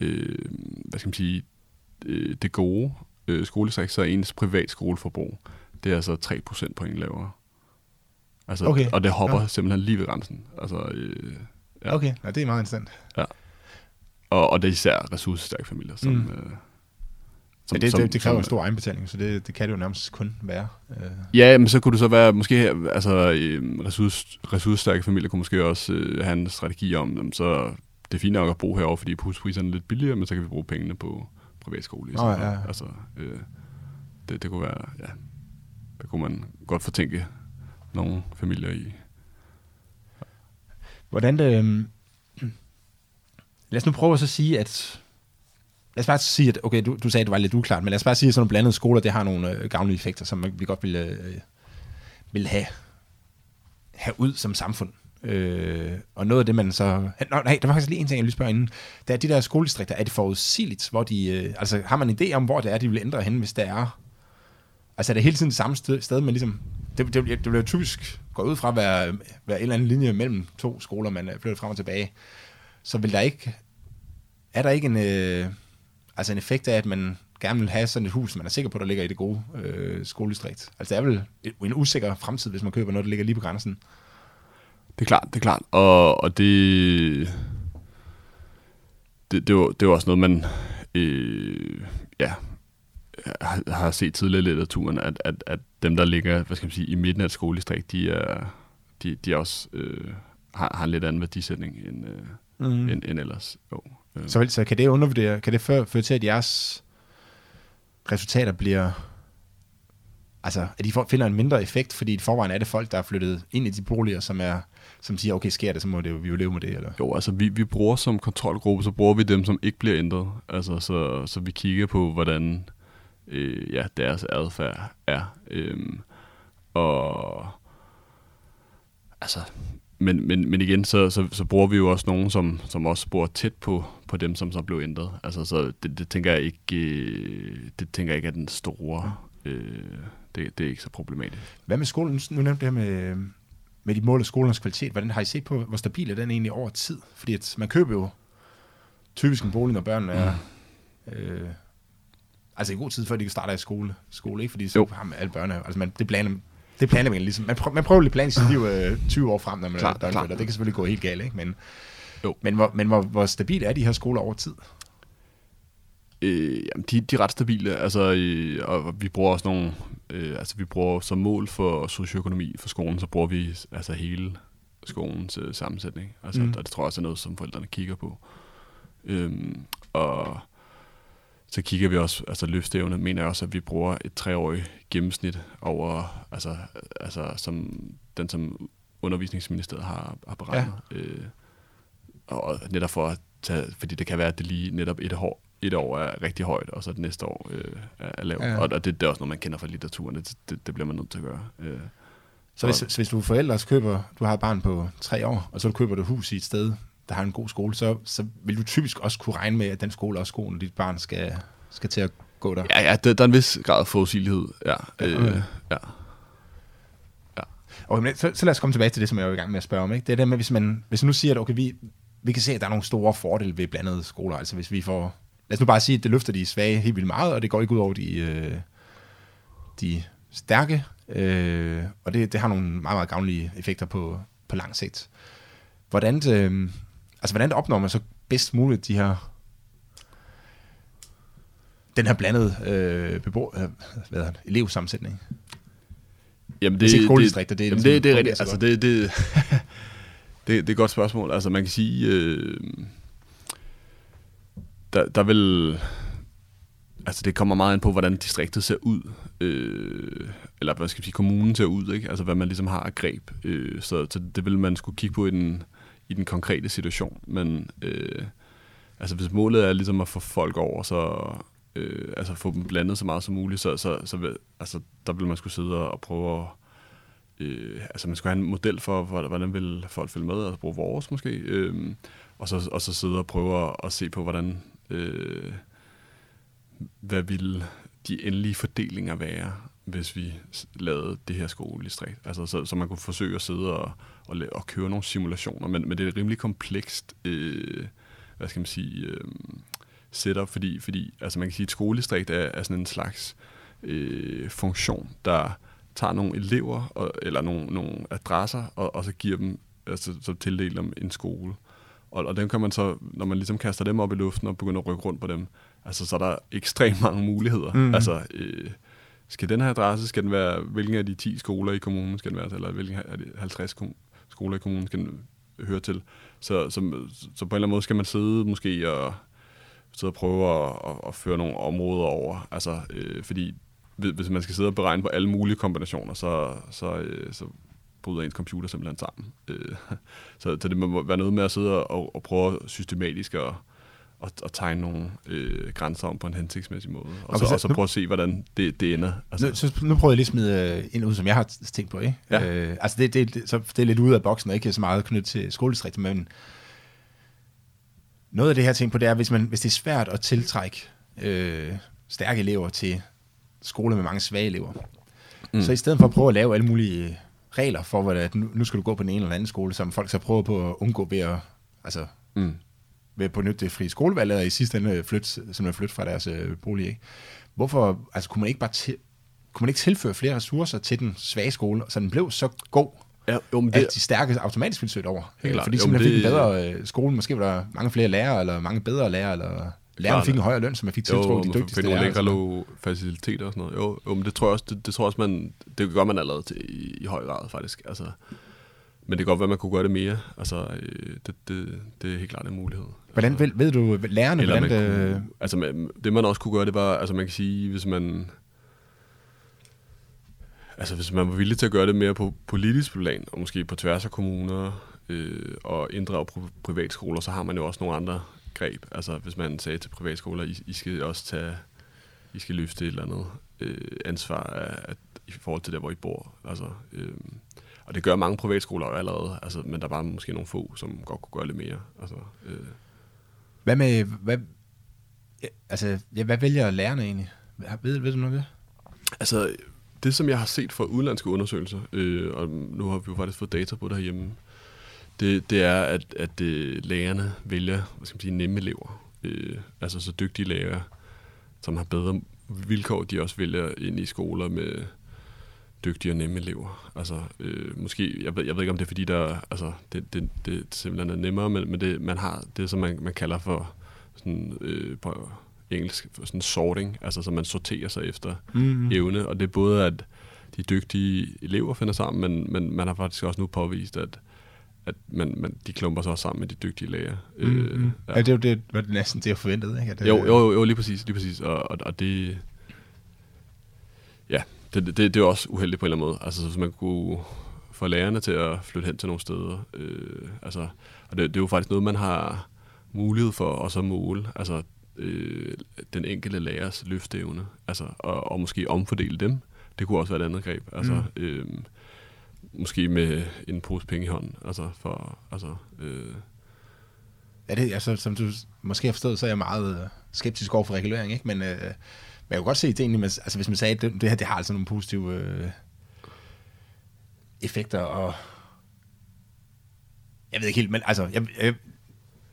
[0.00, 0.38] øh,
[0.84, 1.42] hvad skal man sige,
[2.06, 2.92] øh, det gode
[3.28, 5.38] øh, skoledistrikt, så er ens privat skoleforbrug,
[5.84, 7.30] det er altså 3 procentpoint lavere.
[8.48, 8.86] Altså, Okay.
[8.92, 9.42] Og det hopper Ja.
[9.42, 9.48] ja.
[9.48, 10.44] simpelthen lige ved grænsen.
[10.58, 11.32] Altså, øh,
[11.84, 11.94] ja.
[11.94, 12.88] Okay, ja, det er meget interessant.
[14.30, 16.12] Og, og det er især ressourcestærke familier, som...
[16.12, 16.20] Mm.
[16.20, 16.50] Øh,
[17.72, 20.12] Men det, det, det kræver en stor egenbetaling, så det, det kan det jo nærmest
[20.12, 20.68] kun være.
[20.90, 22.54] Øh, Ja, men så kunne det så være, måske,
[22.92, 27.70] altså øh, ressource, ressourcestærke familier kunne måske også øh, have en strategi om, jamen, så
[28.12, 30.42] det er fint nok at bo herovre, fordi huspriserne er lidt billigere, men så kan
[30.42, 31.28] vi bruge pengene på
[31.60, 32.12] privatskole.
[32.18, 32.30] for.
[32.30, 32.58] ja, ja.
[32.66, 32.84] Altså,
[33.16, 33.38] øh,
[34.28, 35.06] det, det kunne være, ja,
[36.00, 37.26] det kunne man godt fortænke
[37.94, 38.92] nogle familier i.
[41.10, 41.86] Hvordan det
[43.74, 45.00] lad os nu prøve at så sige, at...
[45.96, 47.90] Lad os bare sige, at okay, du, du sagde, at det var lidt uklart, men
[47.90, 50.24] lad os bare sige, at sådan nogle blandede skoler, det har nogle øh, gavnlige effekter,
[50.24, 51.34] som vi godt vil, øh,
[52.32, 52.66] vil have,
[53.94, 54.92] have ud som samfund.
[55.22, 57.10] Øh, og noget af det, man så...
[57.30, 58.68] Nå, nej, der var faktisk lige en ting, jeg lige spørge inden.
[59.08, 61.26] Det er de der skoledistrikter, er det forudsigeligt, hvor de...
[61.26, 63.52] Øh, altså, har man en idé om, hvor det er, de vil ændre hen, hvis
[63.52, 63.98] det er...
[64.96, 66.60] Altså, er det hele tiden det samme sted, sted men ligesom...
[66.98, 69.88] Det, det, det bliver jo typisk gå ud fra at være, være en eller anden
[69.88, 72.12] linje mellem to skoler, man flytter frem og tilbage.
[72.82, 73.56] Så vil der ikke...
[74.54, 74.96] Er der ikke en...
[74.96, 75.46] Øh,
[76.16, 78.68] altså en effekt af, at man gerne vil have sådan et hus, man er sikker
[78.68, 80.68] på, der ligger i det gode øh, skoledistrikt.
[80.78, 81.22] Altså det er vel
[81.64, 83.78] en usikker fremtid, hvis man køber noget, der ligger lige på grænsen.
[84.98, 85.62] Det er klart, det er klart.
[85.70, 87.28] Og, og det,
[89.30, 90.44] det, det, var, det var også noget, man
[90.94, 91.80] øh,
[92.20, 92.32] ja,
[93.40, 96.72] har, har set tidligere i litteraturen, at, at, at dem, der ligger hvad skal man
[96.72, 98.46] sige, i midten af et skoledistrikt, de er,
[99.02, 100.12] de, de også øh,
[100.54, 102.22] har, har en lidt anden værdisætning end, øh,
[102.58, 102.88] mm.
[102.88, 103.56] end, end ellers.
[103.72, 103.82] Jo.
[104.16, 104.28] Øh.
[104.28, 106.84] Så, så kan det undervurdere, kan det føre, føre til, at jeres
[108.12, 108.90] resultater bliver,
[110.44, 113.02] altså at de finder en mindre effekt, fordi i forvejen er det folk, der er
[113.02, 114.60] flyttet ind i de boliger, som er,
[115.00, 116.92] som siger, okay, sker det, så må det jo, vi jo leve med det, eller?
[117.00, 120.28] Jo, altså vi, vi bruger som kontrolgruppe, så bruger vi dem, som ikke bliver ændret.
[120.48, 122.68] Altså så, så vi kigger på, hvordan
[123.28, 125.36] øh, ja, deres adfærd er.
[125.50, 126.00] Øhm,
[126.74, 127.46] og
[129.20, 129.40] altså,
[129.98, 133.08] men, men, men igen, så, så, så bruger vi jo også nogen, som, som også
[133.08, 133.84] bor tæt på,
[134.14, 135.10] på dem, som så blev ændret.
[135.24, 139.14] Altså, så det, det tænker jeg ikke, øh, det tænker jeg ikke er den store,
[139.44, 139.64] øh,
[140.34, 141.42] det, det er ikke så problematisk.
[141.66, 142.20] Hvad med skolen?
[142.30, 143.16] Nu nævnte det her med,
[143.84, 144.92] med de mål af skolernes kvalitet.
[144.92, 146.98] Hvordan har I set på, hvor stabil er den egentlig over tid?
[147.14, 148.08] Fordi at man køber jo
[149.16, 150.34] typisk en bolig, når børnene er
[151.12, 151.40] øh,
[152.56, 154.50] Altså i god tid, før de starter i skole, skole ikke?
[154.52, 154.88] Fordi så Jo.
[154.92, 155.54] har man alle børne.
[155.54, 156.30] Altså man, det planer,
[156.80, 157.44] det planer man ligesom.
[157.44, 160.02] Man, prøver, man prøver at planlægge sit liv øh, 20 år frem, når man Klart,
[160.02, 160.22] er klart.
[160.32, 161.36] og det kan selvfølgelig gå helt galt, ikke?
[161.36, 161.54] Men,
[162.24, 162.36] Jo.
[162.42, 164.54] men, hvor, men hvor, hvor stabile er de her skoler over tid?
[166.22, 169.74] Øh, jamen, de, de er ret stabile, altså, øh, og vi bruger også nogle,
[170.10, 174.36] øh, altså vi bruger som mål for socioøkonomi for skolen, så bruger vi altså hele
[174.86, 176.46] skolens øh, sammensætning, altså, Mm.
[176.46, 176.54] mm.
[176.56, 178.18] og det tror jeg også er noget, som forældrene kigger på.
[179.04, 179.60] Øhm,
[179.92, 180.38] og
[181.48, 185.38] så kigger vi også, altså løftevne, mener jeg også, at vi bruger et treårigt gennemsnit
[185.60, 186.56] over, altså,
[187.00, 187.84] altså som
[188.16, 188.68] den, som
[189.02, 190.72] undervisningsministeriet har, har beregnet.
[190.90, 190.96] Ja.
[190.96, 191.24] Øh,
[192.26, 195.40] og netop for at tage, fordi det kan være, at det lige netop et år,
[195.62, 198.42] et år er rigtig højt, og så det næste år øh, er, lavt.
[198.42, 198.48] Ja.
[198.50, 198.56] Ja.
[198.58, 200.86] Og, og det, det er også noget, man kender fra litteraturen, det, det, det bliver
[200.86, 201.40] man nødt til at gøre.
[201.58, 201.78] Øh,
[202.56, 205.48] Så hvis, så hvis du forældre, så køber, du har et barn på tre år,
[205.52, 206.72] og så du køber du hus i et sted,
[207.08, 209.80] der har en god skole, så, så vil du typisk også kunne regne med, at
[209.80, 211.36] den skole også god, når dit barn skal,
[211.70, 212.10] skal til at
[212.40, 212.64] gå der.
[212.70, 214.48] ja, ja, det, der er en vis grad af forudsigelighed.
[214.66, 215.42] Ja, Ja, øh, okay.
[215.70, 215.76] ja.
[217.88, 219.50] Okay, men så, så lad os komme tilbage til det, som jeg var i gang
[219.50, 219.92] med at spørge om.
[219.92, 220.06] Ikke?
[220.06, 221.72] Det er det med, hvis man, hvis man nu siger, at okay, vi,
[222.24, 224.36] vi kan se, at der er nogle store fordele ved blandede skoler.
[224.36, 225.16] Altså hvis vi får...
[225.48, 227.50] Lad os nu bare sige, at det løfter de svage helt vildt meget, og det
[227.50, 228.54] går ikke ud over de, øh,
[229.80, 230.84] de stærke.
[231.08, 235.08] Øh, og det, det har nogle meget, meget gavnlige effekter på, på lang sigt.
[235.90, 236.70] Hvordan, øh,
[237.22, 239.30] altså, hvordan opnår man så bedst muligt de her
[241.96, 243.68] den her blandede øh, bebo, øh, hvad
[244.12, 245.20] hedder det, elevsammensætning?
[246.62, 248.36] Jamen, Hvis ikke skoledistrikter, det er jamen, ligesom- det, det er rigtigt.
[248.36, 249.10] så Altså, det, det,
[250.46, 251.32] det, det er et godt spørgsmål.
[251.32, 252.56] Altså, man kan sige, øh,
[254.92, 255.78] der, der vil...
[257.06, 259.00] Altså, det kommer meget ind på, hvordan distriktet ser ud.
[259.40, 260.28] Øh,
[260.60, 262.08] eller hvad skal vi sige, kommunen ser ud, ikke?
[262.08, 263.30] Altså, hvad man ligesom har af greb.
[263.44, 265.62] Øh, så, så det vil man skulle kigge på i den,
[266.08, 267.20] i den konkrete situation.
[267.26, 268.22] Men øh,
[269.00, 271.30] altså, hvis målet er ligesom at få folk over, så
[271.76, 275.12] øh, altså få dem blandet så meget som muligt, så, så, så vil, altså, der
[275.12, 276.46] vil man skulle sidde og prøve at
[277.40, 280.58] øh, altså man skulle have en model for, hvor- hvordan vil folk følge med, altså
[280.60, 281.94] bruge vores måske, øh,
[282.38, 285.52] og, så, og så sidde og prøve at, at se på, hvordan, øh,
[287.00, 287.64] hvad ville
[288.08, 289.52] de endelige fordelinger være,
[289.84, 290.34] hvis vi
[290.74, 292.14] lavede det her skolelistræt.
[292.24, 293.92] Altså, så, så man kunne forsøge at sidde og,
[294.28, 297.86] og, og køre nogle simulationer, men, men det er et rimelig komplekst, øh,
[298.38, 299.20] hvad skal man sige, øh,
[300.10, 303.36] setup, fordi, fordi altså man kan sige, at et skolelistræt er, er sådan en slags
[303.82, 305.58] øh, funktion, der
[305.94, 310.34] tager nogle elever, og, eller nogle, nogle adresser, og, og så giver dem, altså så
[310.34, 311.54] tildeler dem en skole.
[312.10, 314.58] Og, og dem kan man så, når man ligesom kaster dem op i luften og
[314.58, 315.46] begynder at rykke rundt på dem,
[315.84, 317.72] altså så er der ekstremt mange muligheder.
[317.72, 317.94] Mm.
[317.94, 318.70] Altså, øh,
[319.28, 322.30] skal den her adresse, skal den være, hvilken af de 10 skoler i kommunen skal
[322.30, 323.94] den være eller hvilken af de 50 kom-
[324.28, 325.20] skoler i kommunen skal den
[325.60, 326.02] høre til.
[326.40, 326.80] Så, så,
[327.34, 329.14] så på en eller anden måde skal man sidde måske og
[329.96, 332.48] sidde og prøve at, at, at føre nogle områder over.
[332.50, 333.54] Altså, øh, fordi
[333.96, 337.44] hvis man skal sidde og beregne på alle mulige kombinationer, så, så, øh, så
[338.02, 339.32] bryder ens computer simpelthen sammen.
[339.48, 339.76] Øh,
[340.38, 343.52] så, så det må være noget med at sidde og, og prøve systematisk at,
[344.24, 347.06] at, at tegne nogle øh, grænser om på en hensigtsmæssig måde.
[347.24, 349.12] Og, så, så og så nu- prøve at se, hvordan det, det ender.
[349.32, 351.44] Altså, nu, så, nu prøver jeg lige at smide øh, en ud, som jeg har
[351.72, 351.98] tænkt på.
[351.98, 352.16] Ikke?
[352.30, 352.54] Ja.
[352.54, 354.80] Øh, altså det, det, det, så det er lidt ude af boksen, og ikke så
[354.80, 356.28] meget knyttet til skoledistriktet, men
[358.30, 360.20] noget af det her ting på, det er, hvis, man, hvis det er svært at
[360.20, 360.88] tiltrække
[361.22, 361.72] øh,
[362.08, 363.02] stærke elever til
[363.64, 364.72] skoler med mange svage elever,
[365.52, 365.62] mm.
[365.62, 367.18] så i stedet for at prøve at lave alle mulige
[367.50, 370.10] regler for, hvordan, nu, skal du gå på den ene eller anden skole, som folk
[370.10, 371.36] så prøver på at undgå ved at,
[371.84, 372.06] altså,
[372.36, 372.54] Mm.
[373.16, 376.26] ved at benytte det frie skolevalg, eller i sidste ende flytte, simpelthen flytte fra deres
[376.26, 376.86] øh, bolig.
[376.86, 377.00] Ikke?
[377.54, 378.96] Hvorfor, altså kunne man ikke bare til,
[379.52, 382.88] kunne man ikke tilføre flere ressourcer til den svage skole, så den blev så god,
[383.28, 383.84] Ja, jo, men det...
[383.84, 385.34] at de stærke automatisk ville søge over?
[385.42, 385.64] Helt klart.
[385.64, 388.08] Fordi Jo, simpelthen men fik en det- bedre øh, skole, måske var der mange flere
[388.08, 390.26] lærere, eller mange bedre lærere, eller lærerne Klart.
[390.26, 392.00] fik en højere løn, så man fik jo, tiltrukket de dygtigste lærere.
[392.04, 392.66] lækre og sådan noget.
[392.68, 393.76] lå faciliteter og sådan noget.
[393.76, 396.04] Jo, jo men det tror jeg også, det, det tror jeg også man, det gør
[396.04, 397.82] man allerede til, i, i høj grad faktisk.
[397.84, 398.04] Altså,
[399.06, 400.18] men det kan godt være, man kunne gøre det mere.
[400.38, 402.86] Altså, øh, det, det, det er helt klart en mulighed.
[403.12, 406.40] Hvordan ved, ved du, lærerne, Eller hvordan man det, kunne, altså man, det man også
[406.40, 408.30] kunne gøre, det var, altså man kan sige, hvis man,
[410.78, 413.64] altså hvis man var villig til at gøre det mere på politisk plan, og måske
[413.64, 417.96] på tværs af kommuner, øh, og inddrage pri- privatskoler, så har man jo også nogle
[417.96, 418.20] andre
[418.54, 418.86] greb.
[418.92, 421.56] Altså hvis man sagde til privatskoler, I, I skal også tage,
[422.34, 423.26] I skal løfte et eller andet
[423.60, 424.96] øh, ansvar af, at,
[425.26, 426.34] i forhold til der, hvor I bor.
[426.44, 427.12] Altså, øh,
[427.84, 431.00] og det gør mange privatskoler allerede, altså, men der er bare måske nogle få, som
[431.04, 431.80] godt kunne gøre lidt mere.
[432.00, 432.66] Altså, øh,
[433.64, 434.38] hvad med, hvad,
[435.68, 437.30] altså, ja, hvad vælger lærerne egentlig?
[437.82, 438.44] Ved, ved du noget det?
[439.20, 439.56] Altså,
[440.02, 443.38] det som jeg har set fra udlandske undersøgelser, øh, og nu har vi jo faktisk
[443.38, 444.32] fået data på det herhjemme,
[445.20, 449.04] det, det er, at, at øh, lærerne vælger hvad skal man sige, nemme elever.
[449.24, 450.82] Øh, altså så dygtige lærere,
[451.60, 454.82] som har bedre vilkår, de også vælger ind i skoler med
[455.84, 456.90] dygtige og nemme elever.
[456.96, 460.12] Altså, øh, måske, jeg ved, jeg ved ikke, om det er fordi, der, altså, det,
[460.12, 463.38] det, det simpelthen er nemmere, men, men det, man har det, som man, man kalder
[463.38, 463.74] for
[464.16, 465.28] sådan, øh, på
[465.70, 468.92] engelsk, for sådan sorting, altså så man sorterer sig efter Mm.
[468.92, 470.04] evne, og det er både, at
[470.56, 474.18] de dygtige elever finder sammen, men, men man har faktisk også nu påvist, at,
[474.86, 477.16] at man, man, de klumper sig også sammen med de dygtige læger.
[477.38, 477.92] Mm.
[478.08, 478.14] Ja.
[478.14, 479.80] ja, det er jo det, var det næsten det, jeg forventede.
[479.80, 479.92] Ikke?
[479.92, 481.40] At, Jo, øh, jo, jo, lige præcis, lige præcis.
[481.40, 482.38] Og, og, og det...
[484.30, 484.42] Ja,
[484.74, 486.18] det, det, det er også uheldigt på en eller anden måde.
[486.22, 487.18] Altså, hvis man kunne
[487.72, 489.66] få lærerne til at flytte hen til nogle steder.
[489.74, 490.68] Øh, altså,
[491.08, 492.48] og det, det er jo faktisk noget, man har
[492.92, 494.28] mulighed for også at måle.
[494.36, 494.62] Altså,
[494.96, 495.54] øh,
[495.92, 497.46] den enkelte lærers løfteevne.
[497.68, 499.38] Altså, og, og måske omfordele dem.
[499.78, 500.62] Det kunne også være et andet greb.
[500.72, 501.22] Altså, mm.
[501.22, 501.46] øh,
[502.58, 504.34] måske med en pose penge i hånden.
[504.44, 506.14] Altså, for, altså, øh,
[507.48, 508.28] Ja, det, altså, som du
[508.62, 511.26] måske har forstået, så er jeg meget øh, skeptisk over for regulering, ikke?
[511.28, 513.82] Men, øh, men jeg kan godt se ideen, i, men, altså hvis man sagde, at
[513.82, 515.48] det, det her det har altså nogle positive øh,
[517.42, 518.14] effekter, og
[520.32, 521.54] jeg ved ikke helt, men altså, jeg, jeg,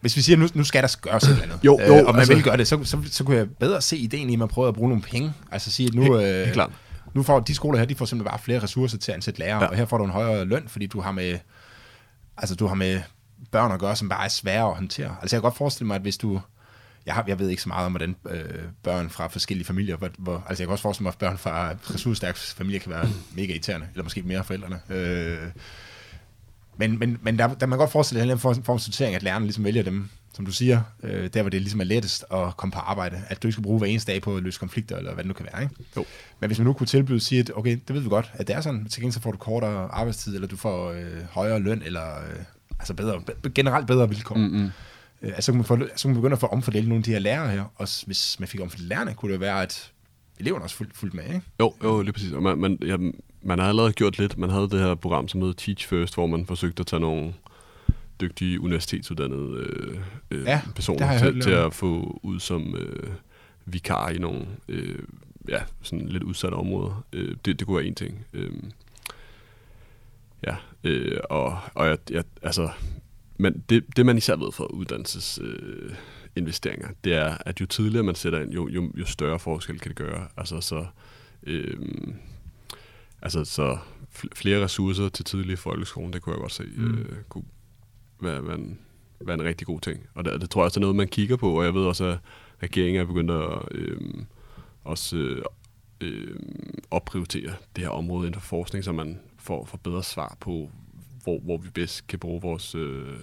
[0.01, 2.13] hvis vi siger, nu, nu skal der gøres et eller andet, Jo, jo, øh, og
[2.13, 4.39] man altså- vil gøre det, så, så, så kunne jeg bedre se ideen i, at
[4.39, 5.33] man prøver at bruge nogle penge.
[5.51, 6.71] Altså sige, at nu, Helt- øh, helt klart.
[7.13, 9.63] Nu får de skoler her, de får simpelthen bare flere ressourcer til at ansætte lærere,
[9.63, 9.69] ja.
[9.69, 11.39] Og her får du en højere løn, fordi du har med,
[12.37, 13.01] altså du har med
[13.51, 15.15] børn at gøre, som bare er svære at håndtere.
[15.21, 16.41] Altså jeg kan godt forestille mig, at hvis du,
[17.05, 20.09] jeg, har, jeg ved ikke så meget om, hvordan øh, børn fra forskellige familier, hvor,
[20.17, 23.53] hvor, altså jeg kan også forestille mig, at børn fra ressourcestærke familier kan være mega
[23.53, 24.79] irriterende, eller måske mere forældrene.
[24.89, 25.37] Øh,
[26.77, 29.23] men, men, men der, der man kan godt forestille sig en form for sortering, at
[29.23, 32.57] lærerne ligesom vælger dem, som du siger, øh, der hvor det ligesom er lettest at
[32.57, 34.97] komme på arbejde, at du ikke skal bruge hver eneste dag på at løse konflikter,
[34.97, 35.75] eller hvad det nu kan være, ikke?
[35.97, 36.05] Jo.
[36.39, 38.55] Men hvis man nu kunne tilbyde sige, at okay, det ved vi godt, at det
[38.55, 41.81] er sådan, til gengæld så får du kortere arbejdstid, eller du får øh, højere løn,
[41.85, 42.39] eller øh,
[42.79, 44.35] altså bedre, be- generelt bedre vilkår.
[44.35, 44.41] Mm.
[44.41, 44.69] mm,
[45.23, 47.03] Øh, altså, så, kan man få, så kan man begynde at få omfordelt nogle af
[47.03, 49.91] de her lærere her, og hvis man fik omfordelt lærerne, kunne det være, at
[50.39, 51.41] eleverne også fulgte fulgt med, ikke?
[51.59, 52.31] Jo, jo, lige præcis.
[52.31, 52.97] Og man, man, ja,
[53.41, 54.37] man har allerede gjort lidt.
[54.37, 57.33] Man havde det her program, som hed Teach First, hvor man forsøgte at tage nogle
[58.21, 59.97] dygtige universitetsuddannede øh,
[60.31, 63.09] øh, Ja, personer jeg hørt til, til at få ud som øh,
[63.65, 64.99] vikar i nogle øh,
[65.49, 67.05] ja, sådan lidt udsatte områder.
[67.13, 68.25] Øh, det, det kunne være en ting.
[68.33, 68.51] Øh,
[70.47, 72.69] ja, øh, og, og jeg, jeg, altså,
[73.37, 75.95] men det, det man især ved fra uddannelsesinvesteringer, øh,
[76.35, 79.89] investeringer, det er, at jo tidligere man sætter ind, jo, jo, jo større forskel kan
[79.89, 80.27] det gøre.
[80.37, 80.85] Altså så,
[81.43, 81.77] øh,
[83.21, 83.77] altså så
[84.15, 86.83] fl- flere ressourcer til tidlig folkeskolen, det kunne jeg godt se, Mm.
[86.83, 86.97] mm.
[86.97, 87.43] øh, kunne
[88.21, 88.79] være, være, en,
[89.21, 89.99] være en rigtig god ting.
[90.15, 92.05] Og det, det tror jeg også er noget, man kigger på, og jeg ved også,
[92.05, 92.17] at
[92.63, 93.97] regeringen er begyndt at øh,
[94.83, 95.43] også øh,
[96.01, 96.35] øh,
[96.91, 100.69] opprioritere det her område inden for forskning, så man får, får bedre svar på,
[101.23, 103.17] hvor, hvor vi bedst kan bruge vores øh,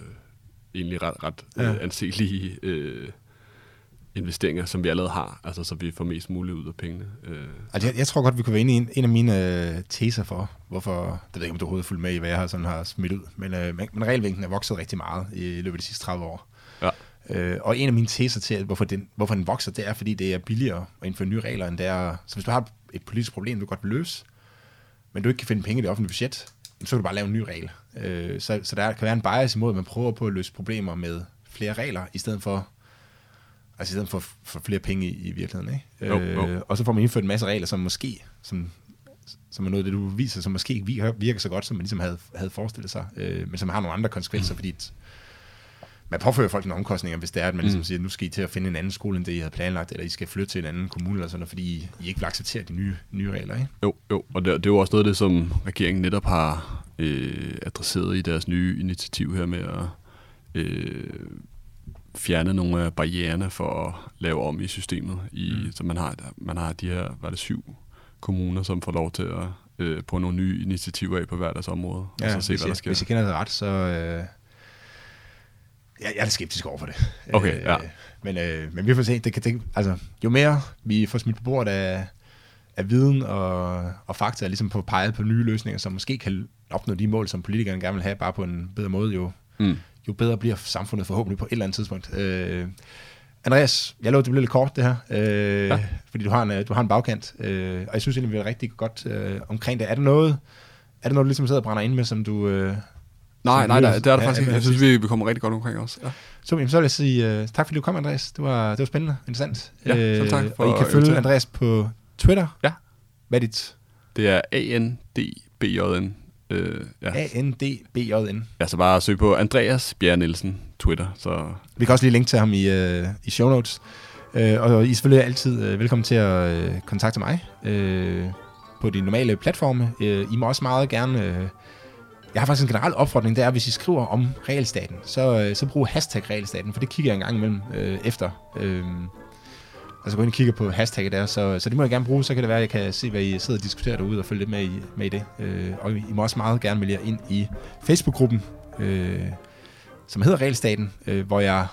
[0.74, 1.70] egentlig ret, ret Ja.
[1.74, 3.08] øh, anselige øh,
[4.14, 7.04] investeringer, som vi allerede har, altså så vi får mest muligt ud af pengene.
[7.24, 9.66] Øh, Altså, jeg, jeg tror godt, vi kunne være inde i en, en af mine
[9.68, 12.16] øh, teser for, hvorfor, det ved jeg ikke, om du overhovedet er fuldt med i,
[12.16, 14.02] hvad jeg har, sådan har smidt ud, men, øh, men, men
[14.44, 16.48] er vokset rigtig meget i, i løbet af de sidste 30 år.
[16.82, 16.90] Ja.
[17.30, 19.94] Øh, og en af mine teser til, at hvorfor den, hvorfor den vokser, det er,
[19.94, 22.16] fordi det er billigere at indføre nye regler, end det er...
[22.26, 24.24] Så hvis du har et politisk problem, du godt vil løse,
[25.12, 26.34] men du ikke kan finde penge i det offentlige budget,
[26.84, 27.70] så kan du bare lave en ny regel.
[27.96, 30.52] Øh, så, så der kan være en bias imod, at man prøver på at løse
[30.52, 32.68] problemer med flere regler, i stedet for
[33.78, 36.14] Altså i stedet for, for flere penge i, i virkeligheden, ikke?
[36.14, 36.62] Jo, jo.
[36.68, 38.70] og så får man indført en masse regler, som måske, som,
[39.50, 40.86] som er noget det, du viser, som måske ikke
[41.18, 43.94] virker, så godt, som man ligesom havde, havde forestillet sig, øh, men som har nogle
[43.94, 44.92] andre konsekvenser, fordi et,
[46.10, 47.84] man påfører folk nogle omkostninger, hvis det er, at man ligesom Mm.
[47.84, 49.92] siger, nu skal I til at finde en anden skole, end det I havde planlagt,
[49.92, 52.20] eller I skal flytte til en anden kommune, eller sådan noget, fordi I, I ikke
[52.20, 53.68] vil acceptere de nye, nye regler, ikke?
[53.82, 56.84] Jo, jo, og det, det er jo også noget af det, som regeringen netop har
[56.98, 59.84] øh, adresseret i deres nye initiativ her med at
[60.54, 61.10] øh,
[62.18, 65.18] fjerne nogle af barriererne for at lave om i systemet.
[65.32, 65.72] I, Mm.
[65.72, 67.76] Så man har, man har de her, var det syv
[68.20, 69.46] kommuner, som får lov til at
[69.78, 72.68] øh, på nogle nye initiativer af på hver deres område, og så se, hvis, hvad
[72.68, 72.90] der sker.
[72.90, 73.66] hvis jeg kender det ret, så...
[73.66, 74.24] Øh,
[76.00, 76.94] jeg, jeg er lidt skeptisk over for det.
[77.32, 77.76] Okay, ja.
[78.22, 79.18] Men, øh, men vi får se.
[79.18, 82.06] Det kan, det, altså, jo mere vi får smidt på bordet af,
[82.76, 86.94] af viden og, og fakta, ligesom på peget på nye løsninger, som måske kan opnå
[86.94, 89.76] de mål, som politikerne gerne vil have, bare på en bedre måde, jo, Mm.
[90.08, 92.14] Jo bedre bliver samfundet forhåbentlig på et eller andet tidspunkt.
[92.16, 92.66] Øh,
[93.44, 95.84] Andreas, jeg lovede, det blev lidt kort, det her, øh, ja.
[96.10, 98.38] fordi du har en, øh, du har en bagkant, øh, og jeg synes egentlig, vi
[98.38, 99.90] er rigtig godt øh, omkring det.
[99.90, 100.38] Er det noget,
[101.02, 102.48] er det noget, du ligesom sidder og brænder ind med, som du...
[102.48, 102.76] Øh,
[103.44, 104.52] Nej, som nej, nej, det er der faktisk ikke.
[104.52, 105.98] Jeg synes, vi, vi kommer rigtig godt omkring os.
[106.04, 106.10] Ja.
[106.42, 108.32] så, jamen, så vil jeg sige uh, tak, fordi du kom, Andreas.
[108.32, 109.72] Det var, det var spændende og interessant.
[109.86, 111.16] Ja, selv tak for Og I kan følge.
[111.16, 111.88] Andreas på
[112.18, 112.58] Twitter.
[112.64, 112.72] Ja.
[113.28, 113.76] Hvad er dit?
[114.16, 116.14] Det er A-N-D-B-J-N.
[116.50, 117.10] Øh, ja.
[117.14, 118.44] A-N-D-B-J-N.
[118.60, 121.06] ja, så bare søg på Andreas Bjerre Nielsen, Twitter.
[121.18, 121.46] Så
[121.76, 123.80] Vi kan også lige linke til ham i, uh, i show notes.
[124.34, 128.26] Øh, og I er selvfølgelig altid øh, velkommen til at øh, kontakte mig øh,
[128.80, 129.92] på de normale platforme.
[130.00, 131.24] Øh, I må også meget gerne...
[131.24, 131.48] Øh,
[132.34, 135.40] jeg har faktisk en generel opfordring, det er, at hvis I skriver om regelstaten, så,
[135.40, 138.30] øh, så brug hashtag regelstaten, for det kigger jeg en gang imellem øh, efter.
[138.60, 138.84] Øh,
[140.04, 142.24] altså gå ind og kigge på hashtagget der, så, så det må jeg gerne bruge,
[142.24, 144.24] så kan det være, at jeg kan se, hvad I sidder og diskuterer derude og
[144.24, 145.24] følge lidt med i, med i det.
[145.38, 147.48] Øh, og I må også meget gerne melde jer ind i
[147.82, 148.42] Facebook-gruppen,
[148.78, 149.22] øh,
[150.06, 151.66] som hedder Realstaten, øh, hvor jeg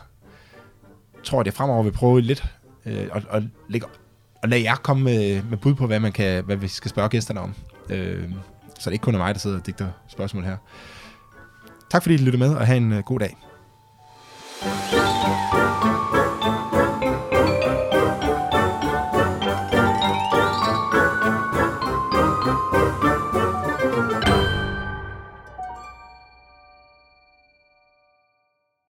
[1.23, 2.45] tror, at jeg fremover vil prøve lidt
[2.85, 3.87] øh, at, at, lægge,
[4.43, 7.09] at lade jer komme med, med bud på, hvad, man kan, hvad vi skal spørge
[7.09, 7.53] gæsterne om.
[7.89, 8.29] Øh,
[8.79, 10.57] så det er ikke kun er mig, der sidder og digter spørgsmål her.
[11.89, 13.37] Tak fordi I lyttede med, og have en øh, god dag.